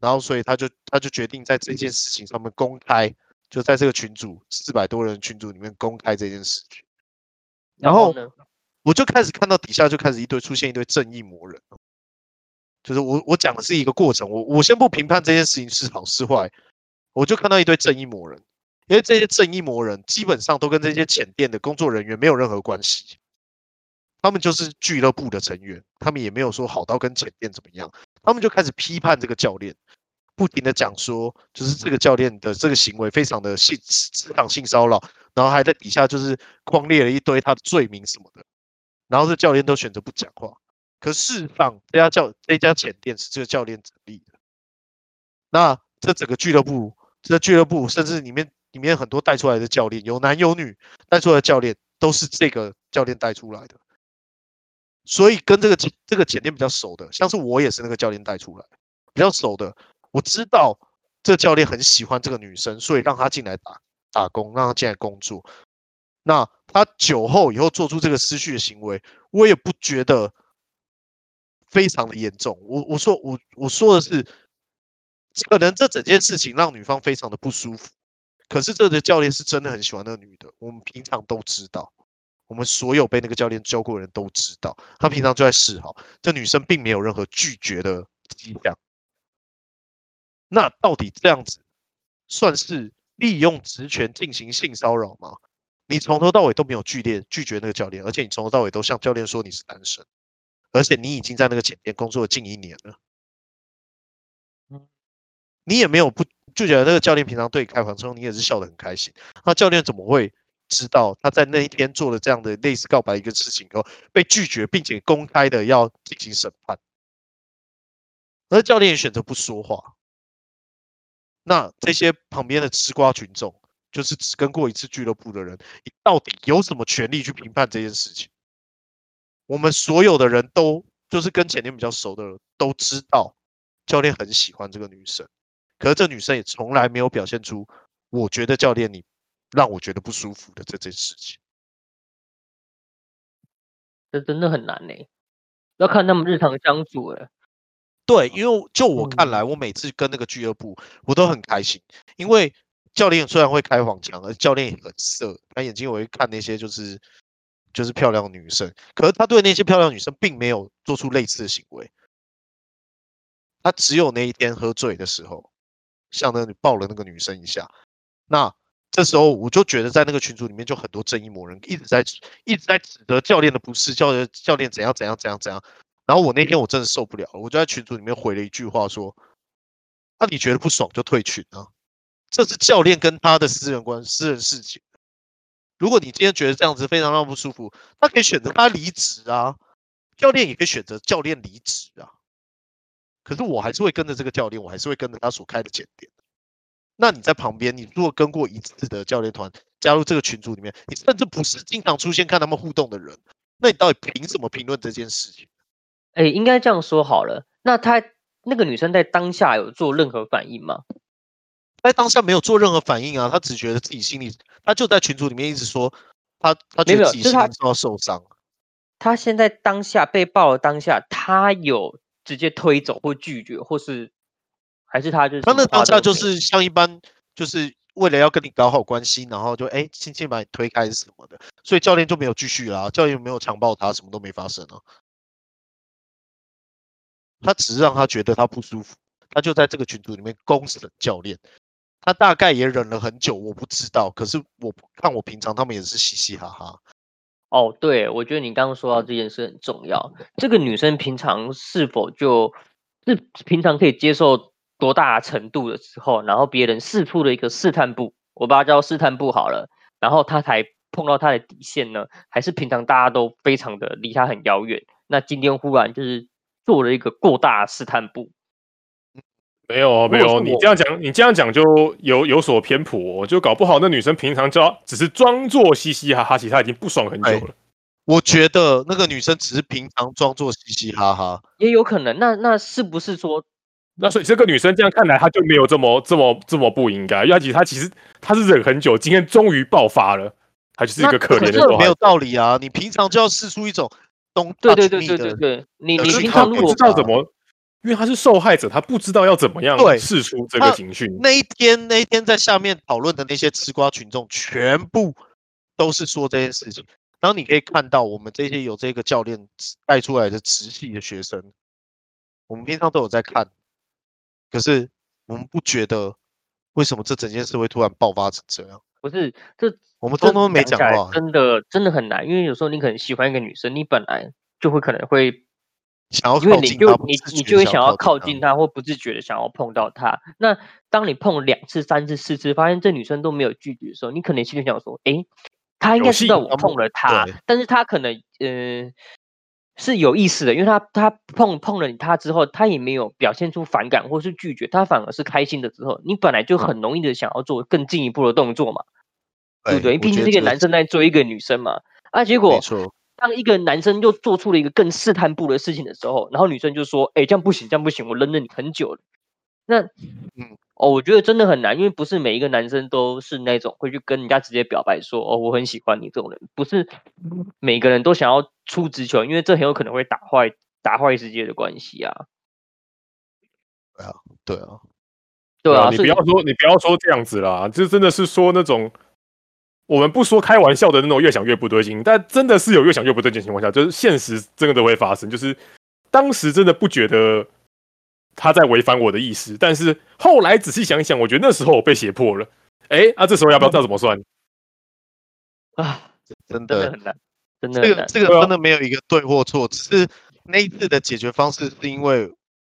[0.00, 3.14] 然后，所以他就他就决定在这件事情上面公开，
[3.50, 6.82] 就在这个群组四百多人群组里面公开这件事情。
[7.76, 8.14] 然后
[8.82, 11.60] 我就开始看到底下就开始一堆出现一堆正义魔人，
[12.82, 16.50] 就是我我讲的是一个过程，我我先不评判这件事情是好是坏，
[17.12, 18.42] 我就看到一堆正义魔人，
[18.86, 23.18] 因为这些正义魔人基本上都跟这些浅店的工作人员没有任何关系，
[24.22, 27.90] 他们就是俱乐部的成员，他们也没有说好到跟前店怎么样。
[28.22, 29.74] 他们就开始批判这个教练，
[30.36, 35.02] 不停的讲说，就是这个教练的这个行为非常的性职场性骚扰，
[35.34, 38.44] 然后还在底下就是框列了一堆他的罪名什么的，
[39.08, 40.52] 然后这教练都选择不讲话。
[40.98, 44.38] 可事实上，这家教这家潜店是这个教练成立的，
[45.48, 50.76] 那这整个俱乐部，这个俱乐部甚至里面里面很多带出来的教练，有男有女，
[51.08, 53.76] 带出来的教练都是这个教练带出来的。
[55.10, 58.64] 所以跟这个这个潜店比较熟的，像是我也是那个教练带出来，
[59.12, 59.76] 比较熟的，
[60.12, 60.78] 我知道
[61.24, 63.80] 这教练很喜欢这个女生，所以让她进来打
[64.12, 65.44] 打工，让她进来工作。
[66.22, 69.02] 那他酒后以后做出这个失序的行为，
[69.32, 70.32] 我也不觉得
[71.70, 72.56] 非常的严重。
[72.62, 74.24] 我我说我我说的是，
[75.48, 77.88] 可能这整件事情让女方非常的不舒服，
[78.48, 81.92] 可是这个教练是真的很喜欢那个女的，我们平常都知道。
[82.50, 88.04] 我们所有被那个教练教过的人都知道，他平常就在示好，这女生并没有任何拒绝的
[88.36, 88.76] 迹象。
[90.48, 91.60] 那到底这样子
[92.26, 95.36] 算是利用职权进行性骚扰吗？
[95.86, 100.04] 你从头到尾都没有拒绝拒绝那个教练，而且你从头到尾都向教练说你是单身，
[100.72, 102.98] 而且你已经在那个酒店工作了近一年了，
[105.62, 109.14] 你也没有不拒绝那个教练平常对你开黄腔，你也是笑得很开心。
[109.44, 110.32] 那教练怎么会？
[110.70, 116.78] 知道他在那一天做了这样的类似告白一个事情后被拒绝，并且公开的要进行审判，
[118.48, 119.96] 而教练也选择不说话。
[121.42, 123.54] 那这些旁边的吃瓜群众，
[123.90, 128.28] 就是只跟过一次俱乐部的人，你到底有什么权利去评判这件事情？
[129.46, 133.34] 我们所有的人都就是跟潜店比较熟的人都知道，
[133.86, 135.26] 教练很喜欢这个女生，
[135.78, 137.66] 可是这女生也从来没有表现出，
[138.10, 139.04] 我觉得教练你。
[139.52, 141.38] 让我觉得不舒服的这件事情，
[144.12, 144.94] 这真的很难呢，
[145.78, 147.28] 要看他们日常相处哎。
[148.06, 151.80] 对，因为就我看来，我每次跟那个俱乐部，我都很开心，
[152.16, 152.52] 因为
[152.92, 157.00] 教练虽然会开黄腔，而教练也很色，他眼睛我会看那些就是
[157.72, 161.90] 就是漂亮的女生，可是他对那些漂亮女生并没有做出类似的行为，
[163.62, 165.52] 他只有那一天喝醉的时候，
[166.10, 167.68] 向那抱了那个女生一下，
[168.26, 168.54] 那。
[168.90, 172.04] 这时候我就觉得，在那个群组里面就很多正义魔人一直在
[172.44, 175.62] 一直在指责教练的不是，教教练怎样怎样怎样怎样。
[176.06, 179.14] 然后我那天我真的受不了了，我就在群组里面回了一句话说
[180.18, 181.68] ：“那、你觉得不爽就退群啊，
[182.30, 184.82] 这是教练跟他的私人关私人事情。
[185.78, 189.54] 如果你今天觉得这样子非常让不舒服，他可以选择他离职啊，
[190.16, 192.10] 教练也可以选择教练离职啊。
[193.22, 196.10] 可是我还是会跟着这个教练，我还是会跟着他所开的潜店。”
[197.00, 203.16] 那你在旁边，你如果跟过一次的教练团加入这个群组里面，你甚至不是经常出现看他们互动的人，
[203.56, 205.48] 那你到底凭什么评论这件事情？
[206.12, 207.46] 哎、欸，应该这样说好了。
[207.62, 208.02] 那他
[208.42, 210.84] 那个女生在当下有做任何反应吗？
[211.82, 214.30] 在当下没有做任何反应啊，她只觉得自己心里，
[214.62, 215.90] 她就在群组里面一直说
[216.38, 218.22] 她她觉得自己心里受到受伤。
[218.98, 224.12] 她现在当下被爆了，当下她有直接推走或拒绝，或是？
[224.90, 227.00] 还是他就是他那当下就是像一般，
[227.34, 234.76] 就是为了要跟你搞好关系，然后就哎轻轻把你推开什么的，所以教练就没有继续啦，教练没有强暴他，什么都没发生啊。
[237.40, 238.94] 他只是让他觉得他不舒服，
[239.30, 241.38] 他就在这个群组里面公审教练。
[242.02, 246.80] 他大概也忍了很久，我不知道，可是我看我平常他们也是嘻嘻哈哈。
[247.50, 250.12] 哦，对，我觉得你刚刚说到这件事很重要。
[250.38, 252.54] 这个女生平常是否就
[253.06, 254.49] 是平常可以接受
[254.80, 259.68] 多大程度的时候，然后别人试出了一个试探步，我把它叫试探步好了，
[260.00, 262.06] 然后他才碰到他的底线呢？
[262.28, 264.82] 还是平常大家都非常的离他很遥远？
[265.06, 266.26] 那今天忽然就是
[266.66, 268.30] 做了一个过大试探步？
[269.68, 271.62] 没有没有，你这样讲，你这样讲就
[272.00, 277.54] 有有所偏颇，就搞不好那女生平常就只是装作嘻嘻哈哈，其实她已经不爽很久了。
[278.04, 282.18] 我觉得那个女生只是平常装作嘻嘻哈哈，也有可能。
[282.18, 283.44] 那那是不是说，
[284.00, 287.24] 那所以这个女生这样看来，她就没有这么这么这么不应该？
[287.24, 287.90] 因为其实她其实
[288.20, 290.34] 她是忍很久，今天终于爆发了，
[290.74, 291.78] 她就是一个可怜的。
[291.78, 292.58] 没有道理啊！
[292.60, 293.90] 你平常就要试出一种
[294.32, 297.32] 懂对对对对对对，你你平常不知道怎么。
[297.82, 301.06] 因为他是受害者，他不知道要怎么样试出这个情绪。
[301.18, 305.14] 那一天，那一天在下面讨论的那些吃瓜群众，全部
[305.78, 306.84] 都是说这件事情。
[307.20, 309.48] 然后你可以看到，我们这些有这个教练
[309.86, 311.42] 带出来的直系的学生，
[312.48, 313.48] 我们平常都有在看。
[314.50, 314.88] 可是
[315.26, 316.14] 我们不觉得，
[316.74, 318.80] 为什么这整件事会突然爆发成这样？
[319.00, 322.26] 不是，这我们通通没讲话，真的真的很难。
[322.28, 325.46] 因为有时候你可能喜欢一个女生，你本来就会可能会。
[326.10, 330.18] 想要因为你就你你就会想要靠近她，或不自觉的想要碰到她。
[330.38, 330.58] 那
[330.90, 335.24] 当你碰了两次、三次、四次，发现这女生都没有拒绝的时候，你可能心里想说：“诶，
[335.78, 338.90] 她应该知道我碰了她，但是她可能呃
[339.80, 348.82] 是有意思的，因为他他碰碰了你他之后，他也没有表现出反感或是拒绝，他反而是开心的时候，你本来就很容易的想要做更进一步的动作嘛，
[349.64, 349.98] 对不对？
[349.98, 351.80] 毕竟这个男生在追一个女生嘛，
[352.12, 352.60] 啊，结果。
[353.22, 359.00] 当一个男生又做出了一个更试探步的事情的时候，然后女生就说：“哎、欸，这样不行，这样不行，我忍了你很久了。”
[359.70, 359.80] 那，
[360.36, 366.88] 嗯，哦，我觉得真的很难，因为不是每一个男生都是那种会去跟人家直接表白说：“哦，我很喜欢你。”这种人不是
[367.60, 370.52] 每个人都想要出直球，因为这很有可能会打坏
[370.82, 372.26] 打坏世界的关系啊。
[373.96, 374.14] 对啊，
[374.44, 374.80] 对啊，
[375.62, 378.90] 对啊，你不要说，你不要说这样子啦，这真的是说那种。
[379.86, 385.28] 我们不说开玩笑的那种越想越不对劲，但真的是有越想越不对劲的情况下，就是现实真的都会发生。
[385.28, 385.56] 就是
[386.12, 387.44] 当时真的不觉得
[388.34, 392.46] 他在违反我的意思，但是后来仔细想一想，我觉得那时候我被胁迫了。
[392.88, 394.22] 哎，啊，这时候要不要知道怎么算？
[395.76, 396.12] 啊，
[396.48, 397.18] 真的，真的很难，
[397.60, 400.08] 真的这个这个真的没有一个对或错，只是
[400.44, 402.22] 那一次的解决方式是因为，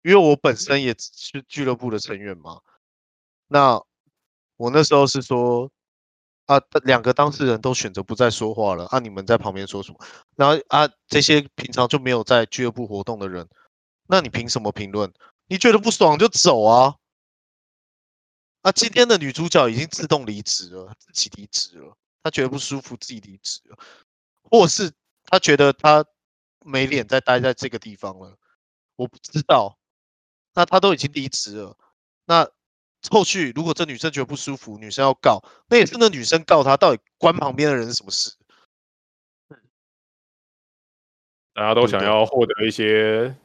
[0.03, 2.59] 因为我本身也是俱乐部的成员嘛。
[3.47, 3.81] 那
[4.57, 5.69] 我那时候是说。
[6.47, 8.85] 啊，两个当事人都选择不再说话了。
[8.87, 9.97] 啊，你们在旁边说什么？
[10.35, 13.47] 然后啊，这些平常就没有在俱乐部活动的人，
[14.07, 15.09] 那你凭什么评论？
[15.51, 16.95] 你觉得不爽就走啊！
[18.61, 23.77] 啊，今天的女主角已经自动离职了，自己离职了，她觉得不舒服，自己离职了，
[24.43, 24.89] 或是
[25.25, 26.05] 她觉得她
[26.63, 28.37] 没脸再待在这个地方了，
[28.95, 29.77] 我不知道。
[30.53, 31.77] 那她都已经离职了，
[32.23, 32.49] 那。
[33.09, 38.31] 后续如果这女生觉得不舒服，女生要告，那也是那女生告她，到底关旁边的人什么事？
[41.53, 43.35] 大家都想要获得一些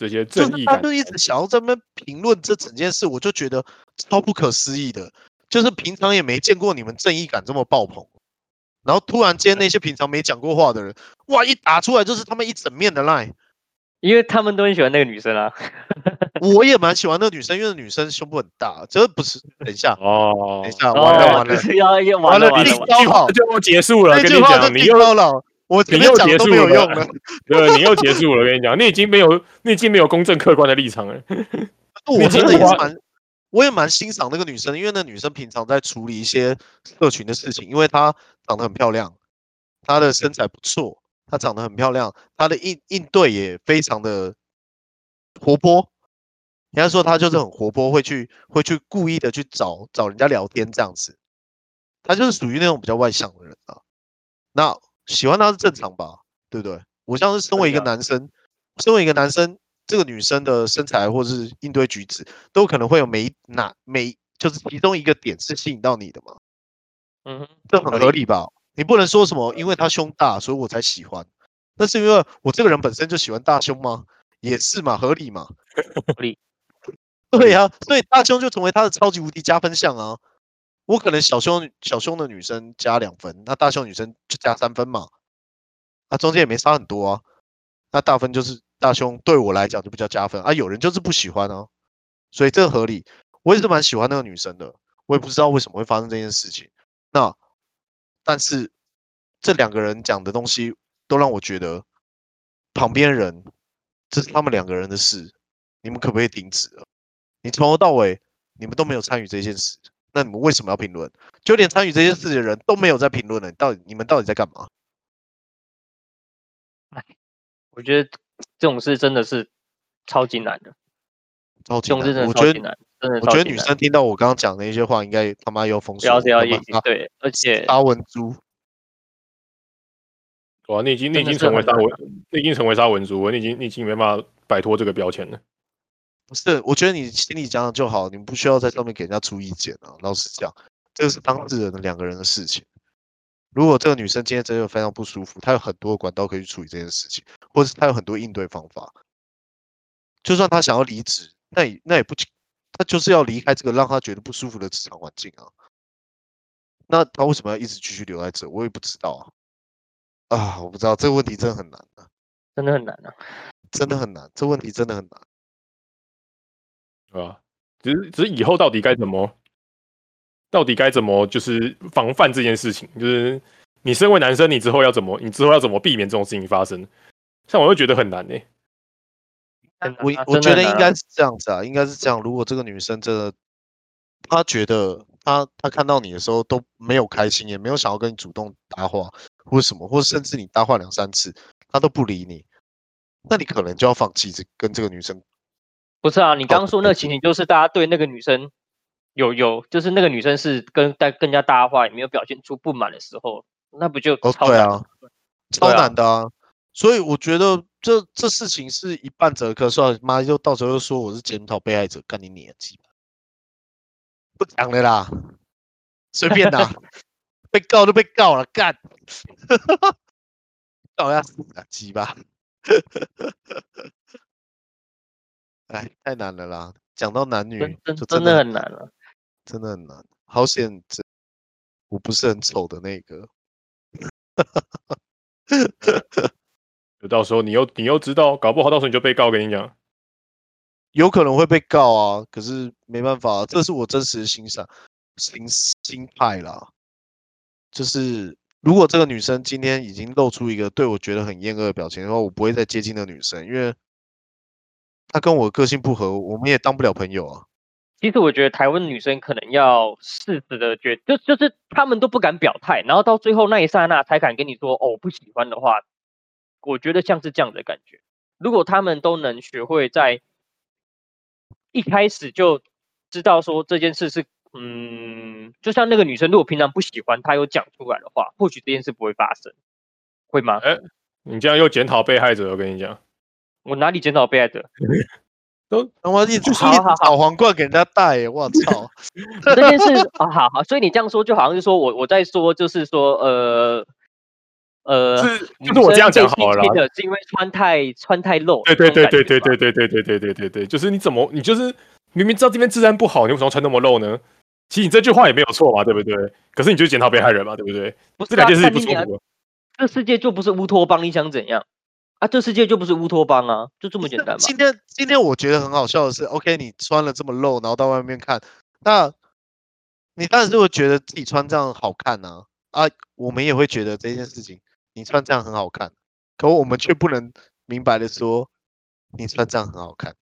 [0.00, 3.62] 这些正义感，他就一直想要在那边评论这整件事，我就觉得
[3.98, 5.12] 超不可思议的。
[5.50, 8.06] 就是平常也没见过你们正义感这么爆棚，
[8.82, 10.94] 然后突然间那些平常没讲过话的人，
[11.26, 13.32] 哇，一打出来就是他们一整面的 line。
[14.00, 15.52] 因为他们都很喜欢那个女生啊，
[16.40, 18.86] 我也蛮喜欢那个女生，因为女生胸部很大。
[18.88, 24.16] 这不是，等一下哦，等一下，完了完了，要要完了，完了，你好就结束了。
[24.22, 24.86] 跟你讲，你
[25.70, 27.08] 我你又结束了，
[27.46, 28.40] 对，你又结束了。
[28.40, 31.22] 我跟你讲，你已经没有，你已经没有公正客观的立场了。
[32.10, 32.96] 我真的也是蛮，
[33.50, 36.56] 我也蛮欣赏那个女生，因为那女生平常在处理一些
[36.98, 38.12] 社群的事情，因为她
[38.48, 39.14] 长得很漂亮，
[39.86, 41.00] 她的身材不错。
[41.28, 44.34] 她长得很漂亮，她的应应对也非常的
[45.40, 45.88] 活泼。
[46.72, 51.16] 人家说她就是很活泼，会去会去故意的去找找人家聊天这样子。
[52.02, 53.78] 她就是属于那种比较外向的人啊。
[54.52, 54.76] 那
[55.14, 56.18] 喜欢她是正常吧？
[56.48, 56.80] 对不对？
[57.04, 58.28] 我像是身为一个男生，
[58.82, 66.36] 身为一个男生，这个女生的身材或是应对举止，都可能会有每哪每就是其中一个点是吸引到你的嘛。
[67.24, 68.46] 嗯哼，这很合理吧？
[68.74, 71.26] 你不能说什么，因为他胸大，所以我才喜欢。
[71.74, 74.04] 那是因为我这个人本身就喜欢大胸吗？
[74.40, 75.48] 也是嘛，合理嘛。
[76.06, 76.38] 合理。
[77.30, 80.18] 对呀、啊，所以大胸就成为他的超级无敌加分项啊。
[80.90, 85.06] 我可能小胸小胸的女生加两分，那大胸女生就加三分嘛。
[86.08, 87.20] 那中间也没差很多啊。
[87.92, 90.52] 那大分就是大胸对我来讲就比较加分啊。
[90.52, 91.68] 有人就是不喜欢啊，
[92.32, 93.04] 所以这个合理。
[93.42, 94.74] 我也是蛮喜欢那个女生的，
[95.06, 96.68] 我也不知道为什么会发生这件事情。
[97.12, 97.32] 那。
[98.22, 98.70] 但是
[99.40, 100.74] 这两个人讲的东西
[101.08, 101.82] 都让我觉得，
[102.74, 103.44] 旁边人
[104.10, 105.32] 这是他们两个人的事，
[105.80, 106.86] 你们可不可以停止了？
[107.42, 108.20] 你从头到尾
[108.58, 109.78] 你们都没有参与这件事，
[110.12, 111.10] 那你们为什么要评论？
[111.42, 114.68] 就连参与这件事的人都没有在评论了，你到底你们到底在干嘛？
[116.90, 117.04] 哎，
[117.70, 118.10] 我觉得
[118.58, 119.48] 这种事真的是
[120.06, 120.74] 超级难的，
[121.64, 122.26] 超级难。
[122.26, 122.76] 我觉得，
[123.22, 126.20] 我觉得女生听到我刚刚讲的那些话，应该他妈要封锁。
[126.82, 128.34] 对，而且阿文珠。
[130.66, 131.86] 哇，你已经你已经成为沙文，
[132.30, 135.40] 你已经成为沙文猪了，你已经你已经没办法摆脱这个标签了。
[136.30, 139.96] 不是，我觉得你心里讲讲就好，你不需要在上面给人家出意见啊。
[139.98, 140.54] 老实讲，
[140.94, 142.64] 这个是当事人的两个人的事情。
[143.50, 148.94] 如果这个女生今天真的非常不舒服，她有很多管道可以去处理这件事情，或者是她有很多应对方法。
[150.22, 155.50] 就算她想要离职，那也那也不，她就是要离开这个让她觉得不舒服的职场环境啊。
[156.86, 158.48] 那她为什么要一直继续留在这？
[158.48, 159.26] 我也不知道啊。
[160.28, 162.06] 啊，我不知道这个问题真的很难啊，
[162.54, 163.12] 真的很难啊，
[163.72, 165.20] 真的很难，这问题真的很难。
[167.10, 167.38] 啊，
[167.82, 169.30] 只是只是以后到底该怎么，
[170.50, 172.88] 到底该怎么就是防范这件事情？
[172.98, 173.40] 就是
[173.82, 176.86] 你身为男生，你之后要怎么，你之后要怎么避免这种事情发生？
[177.48, 178.46] 像我会觉得很难呢、欸。
[180.02, 182.20] 我我觉得应该是这样子啊，应该是这样。
[182.20, 183.32] 如果这个女生真的，
[184.28, 189.08] 她觉得她她看到你的时候都没有开心，也没有想要跟你主动搭话，
[189.46, 191.34] 或者什么，或者甚至你搭话两三次，
[191.72, 192.44] 她都不理你，
[193.22, 195.20] 那你可能就要放弃这跟这个女生。
[196.00, 198.50] 不是啊，你刚刚说那个情形就是大家对那个女生
[199.14, 204.66] 有有，就是那个女生是跟在跟人家搭话，也没有表现出不满的时候，那不就超难？
[204.66, 205.12] 哦，对啊，
[205.50, 206.30] 超难的啊！
[206.72, 212.78] 所以我觉得这这事情是一半折科，算妈又到时候又说我是检讨被害者，干你年纪
[214.38, 215.10] 不讲了啦，
[216.12, 216.72] 随便啦，
[217.50, 218.78] 被告就被告了，干，
[220.96, 222.16] 告要死啊，鸡巴。
[225.72, 226.74] 哎，太难了啦！
[226.96, 228.90] 讲到男女，真真，真的很难了，
[229.44, 230.04] 真的很难。
[230.24, 231.00] 好险，这
[231.88, 233.28] 我不是很丑的那个。
[237.00, 239.26] 就到时候你又你又知道，搞不好到时候你就被告。
[239.26, 239.76] 我跟你讲，
[240.92, 242.26] 有可能会被告啊。
[242.30, 244.68] 可是没办法，这是我真实的欣赏
[245.18, 246.68] 心心态啦。
[247.70, 253.72] 就是如果这个女生今天已经露出一个对我觉得很厌恶的表情的话，我不会再接近那个女生，因为。
[255.12, 257.44] 他跟我个性不合，我们也当不了朋友啊。
[258.00, 265.82] 其实我觉得台湾女生可能要适时的觉得，就就是他们都不敢表态，然后到最后那一刹那才敢跟你说哦，不喜欢的话，
[266.62, 268.00] 我觉得像是这样的感觉。
[268.38, 270.22] 如果他们都能学会在
[271.72, 272.62] 一开始就
[273.10, 279.52] 知道说这件事是，嗯，就像那个女生，如果平常不喜欢，她有讲出来的话，或许这件事不会发生，
[280.28, 280.58] 会吗？
[280.62, 280.78] 哎，
[281.24, 282.98] 你这样又检讨被害者，我跟你讲。
[283.62, 284.64] 我哪里检讨被害者？
[285.70, 288.90] 都他妈一直找皇冠给人家戴，我操！
[289.54, 293.86] 这件事啊， 好好，所以你这样说就好像是说我我在说，就是说呃
[294.82, 296.64] 呃，是就是我这样讲好了，
[296.96, 298.62] 是因为穿太穿太露。
[298.64, 301.72] 对对对对对对对对对对对对对，就是你怎么你就是
[302.14, 304.18] 明明知道这边治安不好，你为什么穿那么露呢？
[304.70, 306.16] 其实你这句话也没有错嘛，对不对？
[306.52, 307.94] 可是你就是检讨被害人嘛，对不对？
[308.16, 309.20] 不是这两件事情不冲突。
[309.78, 311.64] 这世界就不是乌托邦，你想怎样？
[312.20, 314.36] 啊，这世界就不是乌托邦啊，就这么简单嘛。
[314.38, 318.38] 今天今天我觉得很好笑的是，OK，你穿了这么露，然后到外面看，
[318.80, 319.10] 那
[320.14, 322.84] 你当然是会觉得自己穿这样好看呢、啊。
[322.84, 324.60] 啊，我们也会觉得这件事情，
[324.92, 325.92] 你穿这样很好看，
[326.36, 327.32] 可我们却不能
[327.64, 328.50] 明白的说，
[329.16, 330.14] 你穿这样很好看。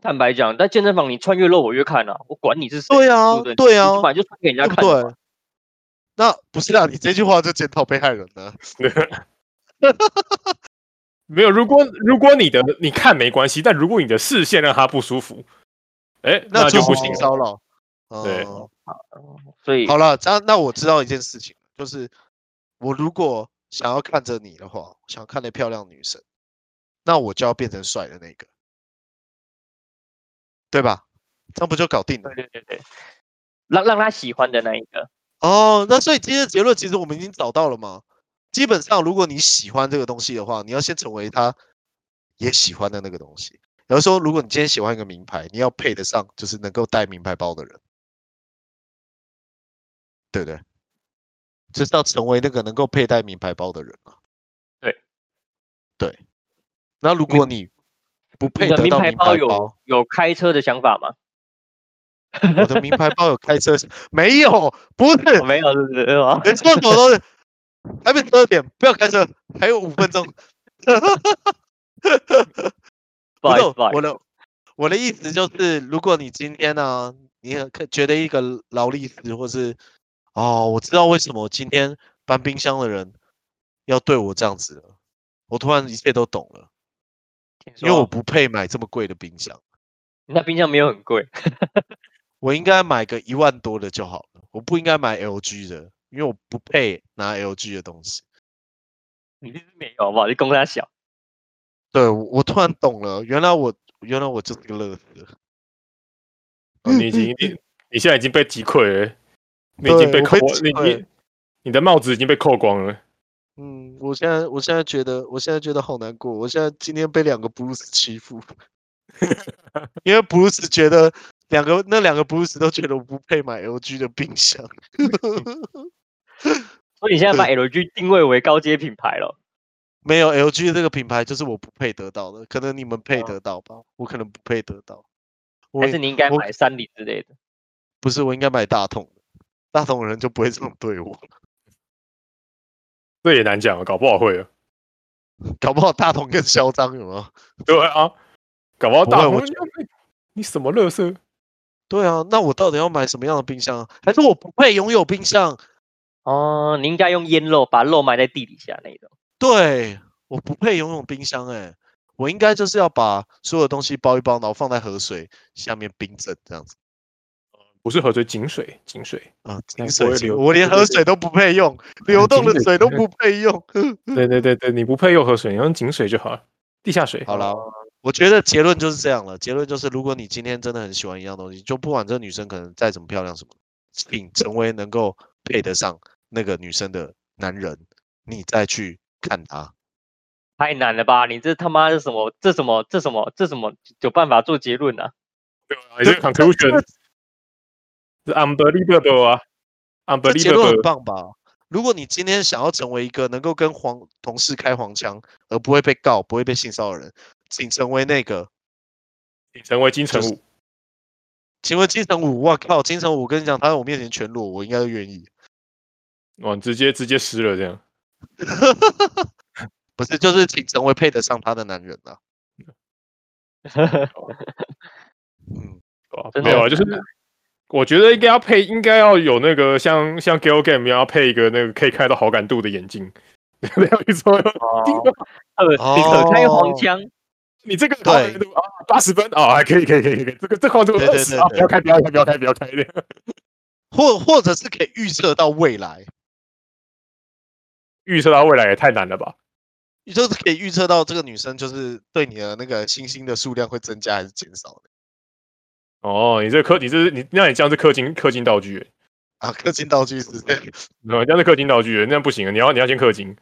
[0.00, 2.96] 坦白讲，在健身房你穿越露我越看啊，我管你是谁。
[2.96, 4.82] 对啊，对，对啊，反正就穿给人家看。
[4.82, 5.14] 对。
[6.16, 8.54] 那不是啊，你这句话就检讨被害人呢。
[11.30, 15.44] 没有，如果如果你的你看没关系，但如果你的视线让他不舒服，
[16.22, 17.60] 哎，那就不行骚扰。
[18.24, 18.46] 对，
[19.62, 22.10] 所以好了，这样那我知道一件事情，就是
[22.78, 26.22] 我如果想要看着你的话，想看那漂亮女生，
[27.04, 28.46] 那我就要变成帅的那个，
[30.70, 31.04] 对吧？
[31.52, 32.34] 这样不就搞定了？
[32.34, 32.80] 对对对对，
[33.66, 35.10] 让让他喜欢的那一个。
[35.40, 38.00] 哦，那所以今天的结论其实我们已经找到了吗？
[38.50, 41.54] 基本上，如果你喜欢这个东西的话，你要先成为他
[42.38, 43.60] 也喜欢的那个东西。
[43.86, 47.80] 比如说，如果你今天喜欢一个名牌，你要配得上就是能够带名牌包的人，
[50.30, 50.60] 对不对？
[51.72, 54.14] 就是要成为那个能够佩戴名牌包的人嘛。
[54.80, 54.96] 对，
[55.98, 56.18] 对。
[57.00, 57.68] 那如果你
[58.38, 61.14] 不配得到名牌包，有有开车的想法吗？
[62.58, 63.74] 我的名牌包有开车？
[64.10, 66.06] 没有，不是，没有，是不是？
[66.44, 67.20] 没错，我都是。
[68.04, 69.26] 还没十二点，不要开车，
[69.58, 70.26] 还有五分钟。
[73.40, 74.20] 不好意思，不好意思，我的
[74.76, 77.56] 我的意思就是，如果你今天呢、啊，你
[77.90, 79.76] 觉得一个劳力士，或是
[80.34, 83.12] 哦，我知道为什么我今天搬冰箱的人
[83.86, 84.96] 要对我这样子了，
[85.48, 86.70] 我突然一切都懂了，
[87.76, 89.60] 因为我不配买这么贵的冰箱。
[90.26, 91.26] 那冰箱没有很贵，
[92.38, 98.22] 我应该买个一万多的就好了，我不应该买 LG 的，因为我不配拿 LG 的东西。
[99.40, 100.26] 你是没有好不好？
[100.26, 100.90] 你公他小。
[101.92, 105.02] 对，我突然懂了，原来我原来我就是个乐子。
[106.84, 107.56] 哦，你已经你
[107.90, 109.16] 你现在已经被击溃了，
[109.76, 111.04] 你已经被扣，你你
[111.62, 113.00] 你的帽子已经被扣光了。
[113.56, 118.40] 嗯，我现在我现在觉得我现在觉得好难过，我现在今天被两个布鲁斯欺负，
[120.04, 121.12] 因为布鲁斯觉得
[121.48, 124.64] 两个那两个布鲁斯都觉得我不配买 LG 的冰箱，
[126.94, 129.36] 所以你现在把 LG 定位为高阶品牌了。
[130.00, 135.04] 没有 LG 这个品牌就是我不配得到的，可能你们配得到吧，哦、我可能不配得到。
[135.72, 137.34] 还是你应该买三菱之类的？
[138.00, 139.20] 不是，我应该买大同的，
[139.70, 141.18] 大同的人就不会这么对我。
[143.22, 144.48] 这也难讲啊，搞不好会啊，
[145.60, 147.30] 搞不好大同更嚣张，有吗？
[147.66, 148.10] 对啊，
[148.78, 149.42] 搞不好大同我
[150.32, 151.14] 你什么乐色？
[151.88, 153.88] 对啊，那我到底要买什么样的冰箱？
[154.02, 155.58] 还是我不配拥有冰箱？
[156.24, 159.10] 哦，你应该用腌肉，把肉埋在地底下那种。
[159.38, 161.74] 对，我不配拥有冰箱哎、欸，
[162.16, 166.76] 我应该就是要把所有东西包一包，然后放在河水下面冰镇这样子。
[167.80, 173.64] 不是河水，井水，井水啊，井水，我连河水都不配用，流动的水都不配用。
[174.04, 176.42] 对对对对，你不配用河水，你用井水就好了，
[176.82, 177.24] 地下水。
[177.24, 177.54] 好了，
[178.08, 179.36] 我觉得结论就是这样了。
[179.36, 183.50] 结论就是，如果你今天真的很喜欢一样东西，就不管这个女生可能再怎么漂亮什么，
[183.92, 185.98] 请成为能够配得上
[186.30, 187.78] 那个女生的男人，
[188.24, 188.98] 你再去。
[189.20, 189.74] 看她，
[190.56, 191.26] 太难了吧？
[191.26, 192.32] 你这他妈是什么？
[192.40, 192.86] 这什么？
[192.88, 193.32] 这什么？
[193.34, 193.74] 这什么？
[194.00, 195.10] 有办法做结论呢、啊？
[195.66, 196.78] 对啊，这 conclusion
[198.24, 199.40] 是 unbelievable 啊
[200.06, 200.38] ，unbelievable。
[200.40, 201.12] 结论很棒吧？
[201.66, 207.12] 如果你今天想要成为一个能够跟黄同事开黄腔，而不会被告、不会被性骚扰的人，
[207.48, 208.50] 请成为那个，
[209.52, 210.40] 请成为金城武。
[211.62, 215.28] 请问金城武，我靠，金城武，跟你讲，他在我面前全裸，我应该都愿意。
[216.42, 217.80] 哇，直接直接湿了这样。
[219.96, 222.18] 不是，就是请成为配得上他的男人啊。
[225.50, 225.80] 嗯，
[226.44, 226.84] 没有啊，就是
[227.68, 233.12] 我觉得应该要配，应该要有那个像像 Gal Game 要配一个那个可以开到好感度的眼镜。
[233.60, 237.00] 没 有你说， 呃，你可开黄腔，
[237.62, 243.04] 你这个好感度啊，八十分啊，还可以，可以，可以，可以，这个这好感度二十啊，不要开，不要开，不要开，不要开的。
[243.90, 246.04] 或或者是可以预测到未来。
[248.04, 249.34] 预测到未来也太难了吧？
[250.04, 256.08] 你就是可以预测到这个女生就是对你的那个星星的数量会增加还是减少的。
[256.08, 258.86] 哦，你这氪，你这是你，那你这样是氪金氪金道具
[259.38, 259.52] 啊？
[259.52, 260.62] 氪金道具是 这样，
[261.26, 262.50] 这样是氪金道具，那样不行啊！
[262.50, 263.36] 你要你要先氪金。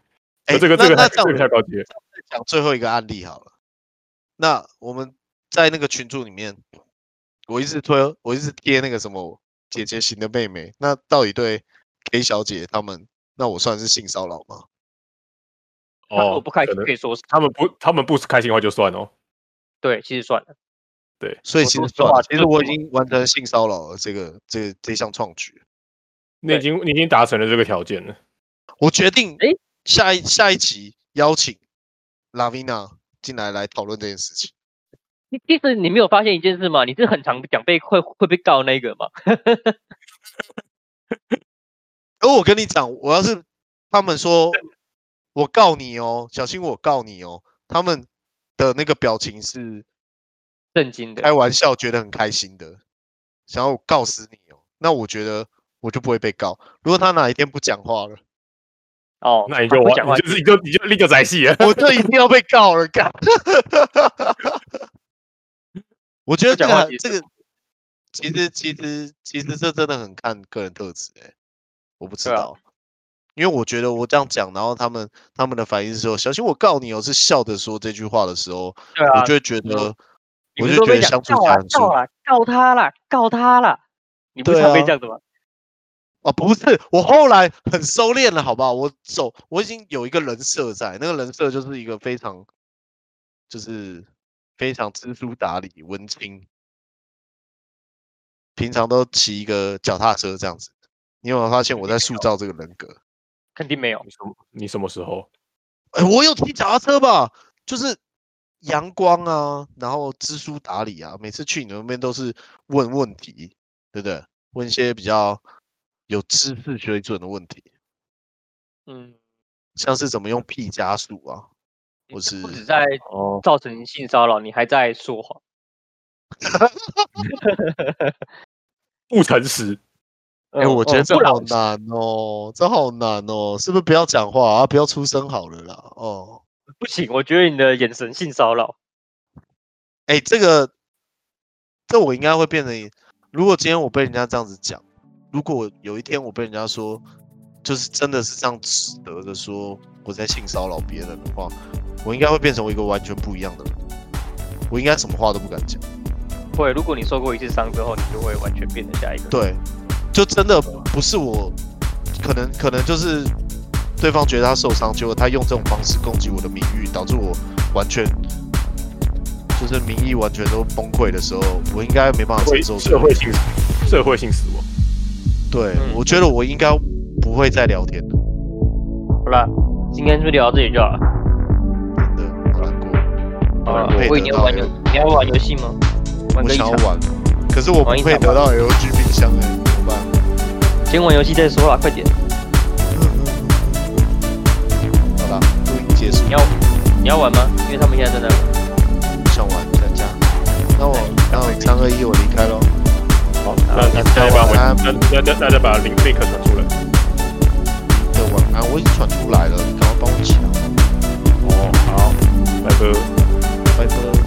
[0.47, 1.85] 哎，这个这个那这个太高级了。
[2.29, 3.53] 讲最后一个案例好了。
[4.37, 5.14] 那我们
[5.51, 6.57] 在那个群组里面，
[7.49, 10.72] 我一直推，我一直贴那个什么姐姐型的妹妹。
[10.78, 11.64] 那到底对
[12.11, 13.07] K 小姐他们？
[13.39, 14.64] 那我算是性骚扰吗？
[16.09, 19.11] 哦，我不开心可以说是他们不，他们不开心的话就算哦。
[19.80, 20.57] 对，其实算了。
[21.18, 22.22] 对，所以其实算了。
[22.22, 25.62] 其实我已经完成性骚扰了这个这个这项创举。
[26.41, 28.16] 你已经你已经达成了这个条件了。
[28.78, 29.49] 我决定，哎，
[29.84, 31.59] 下一下一集邀请
[32.32, 34.51] Lavina 进来来讨论这件事情。
[35.29, 36.85] 你其实你没有发现一件事吗？
[36.85, 39.07] 你是很常讲被会会被告那个吗？
[42.21, 43.43] 而我跟你讲，我要是
[43.91, 44.51] 他们说
[45.33, 48.07] 我告你哦，小心我告你哦，他们
[48.57, 49.85] 的那个表情是
[50.73, 52.81] 震惊的，开玩笑，觉得很开心的，
[53.47, 54.62] 想要我告死你哦。
[54.79, 55.49] 那我觉得
[55.81, 56.59] 我就不会被告。
[56.83, 58.17] 如果他哪一天不讲话了，
[59.21, 63.11] 哦，那你就讲话，就是你就你就立刻宰戏了， 我就一定要被告了，干。
[66.25, 67.23] 我觉得这个这个
[68.12, 71.33] 其实其实其实这真的很看个人特质哎。
[71.99, 72.61] 我不知道，啊、
[73.37, 78.69] 因为我觉得我这样讲，然后他们他们的反应是说：“小心我告你哦！”是笑着说这句话的时候，
[79.14, 79.95] 啊、我就会觉得，
[80.61, 83.81] 我就觉得相处起来很告啊，告他了，告他了，
[84.35, 85.17] 你不是常被这样子吗？
[86.27, 88.72] 哦、啊，不是，我后来很收敛了，好不好？
[88.72, 92.45] 我走，我已经有一个人设在，那个人设就是一个非常，
[93.49, 94.05] 就是
[94.59, 96.45] 非常知书达理、文青，
[98.57, 100.70] 平常都骑一个脚踏车这样子。
[101.20, 102.97] 你有没有发现我在塑造这个人格？
[103.55, 104.11] 肯定没有你。
[104.11, 104.37] 什么？
[104.51, 105.31] 你什么时候？
[105.93, 107.33] 哎、我有骑脚踏车吧？
[107.64, 107.97] 就是
[108.62, 112.35] 阳光啊，然后知书达理啊，每次去你那边都是
[112.66, 113.57] 问问题，
[113.93, 114.24] 对不对？
[114.55, 115.41] 问一些比较
[116.07, 117.62] 有知识水准的问题，
[118.86, 119.14] 嗯，
[119.74, 121.48] 像是怎么用 P 加速啊，
[122.12, 125.40] 或是不止在哦，造成性骚扰，你还在说谎。
[129.09, 129.78] 不诚实。
[130.50, 134.66] 哎、嗯我觉得这好难哦，这好难哦，是不是不要讲话啊？
[134.66, 135.74] 不要出声好了啦。
[135.96, 136.44] 哦，
[136.78, 138.76] 不行，我觉得你的眼神性骚扰。
[140.07, 140.72] 哎，这个，
[141.88, 142.90] 这我应该会变成，
[143.32, 144.82] 如果今天我被人家这样子讲，
[145.33, 147.01] 如果有一天我被人家说，
[147.62, 151.49] 就是真的是这样指责的说我在性骚扰别人的话，
[152.05, 153.74] 我应该会变成一个完全不一样的人，
[154.70, 155.81] 我应该什么话都不敢讲。
[156.57, 159.29] 会，如果你受过一次伤之后，你就会完全变成下一个。
[159.29, 159.55] 对，
[160.12, 160.62] 就真的
[160.93, 161.53] 不是我，
[162.22, 163.24] 可能可能就是
[164.01, 167.37] 对方觉得他受伤，结果他用这种方式攻击我的名誉，导致我
[167.74, 168.07] 完全
[169.61, 171.43] 就是名誉完全都崩溃的时候，
[171.74, 173.31] 我应该没办法承受社会性
[173.87, 174.64] 社会性死亡。
[175.57, 176.70] 对，嗯我觉得我应该
[177.22, 178.14] 不会再聊天了，
[179.24, 179.48] 好了，
[179.90, 180.98] 今天就聊到这里就好了。
[182.14, 182.90] 真的好难过。
[183.64, 185.62] 好了配，喂，你要玩游，你要玩游戏吗？
[186.34, 186.98] 玩我想要玩，
[187.50, 189.96] 可是我不玩一场吧配得到 LG 冰箱哎、怎么办？
[190.84, 192.07] 先玩游戏再说啦，快点。
[195.16, 196.32] 好了，录音结束你。
[196.32, 196.38] 要
[197.02, 197.38] 你要玩吗？
[197.68, 198.28] 因为他们现在在那
[199.32, 200.04] 想玩，在家。
[200.78, 200.94] 那我
[201.32, 202.61] 那我三二一，我离开喽。
[203.47, 203.55] 好，
[203.94, 206.64] 那大家把，那那那大家把零贝壳传出来。
[208.12, 210.36] 对，晚安，我已经传出来了，你赶快帮我抢。
[211.47, 212.12] 哦，好，
[212.64, 212.82] 拜拜，
[213.78, 214.26] 拜拜。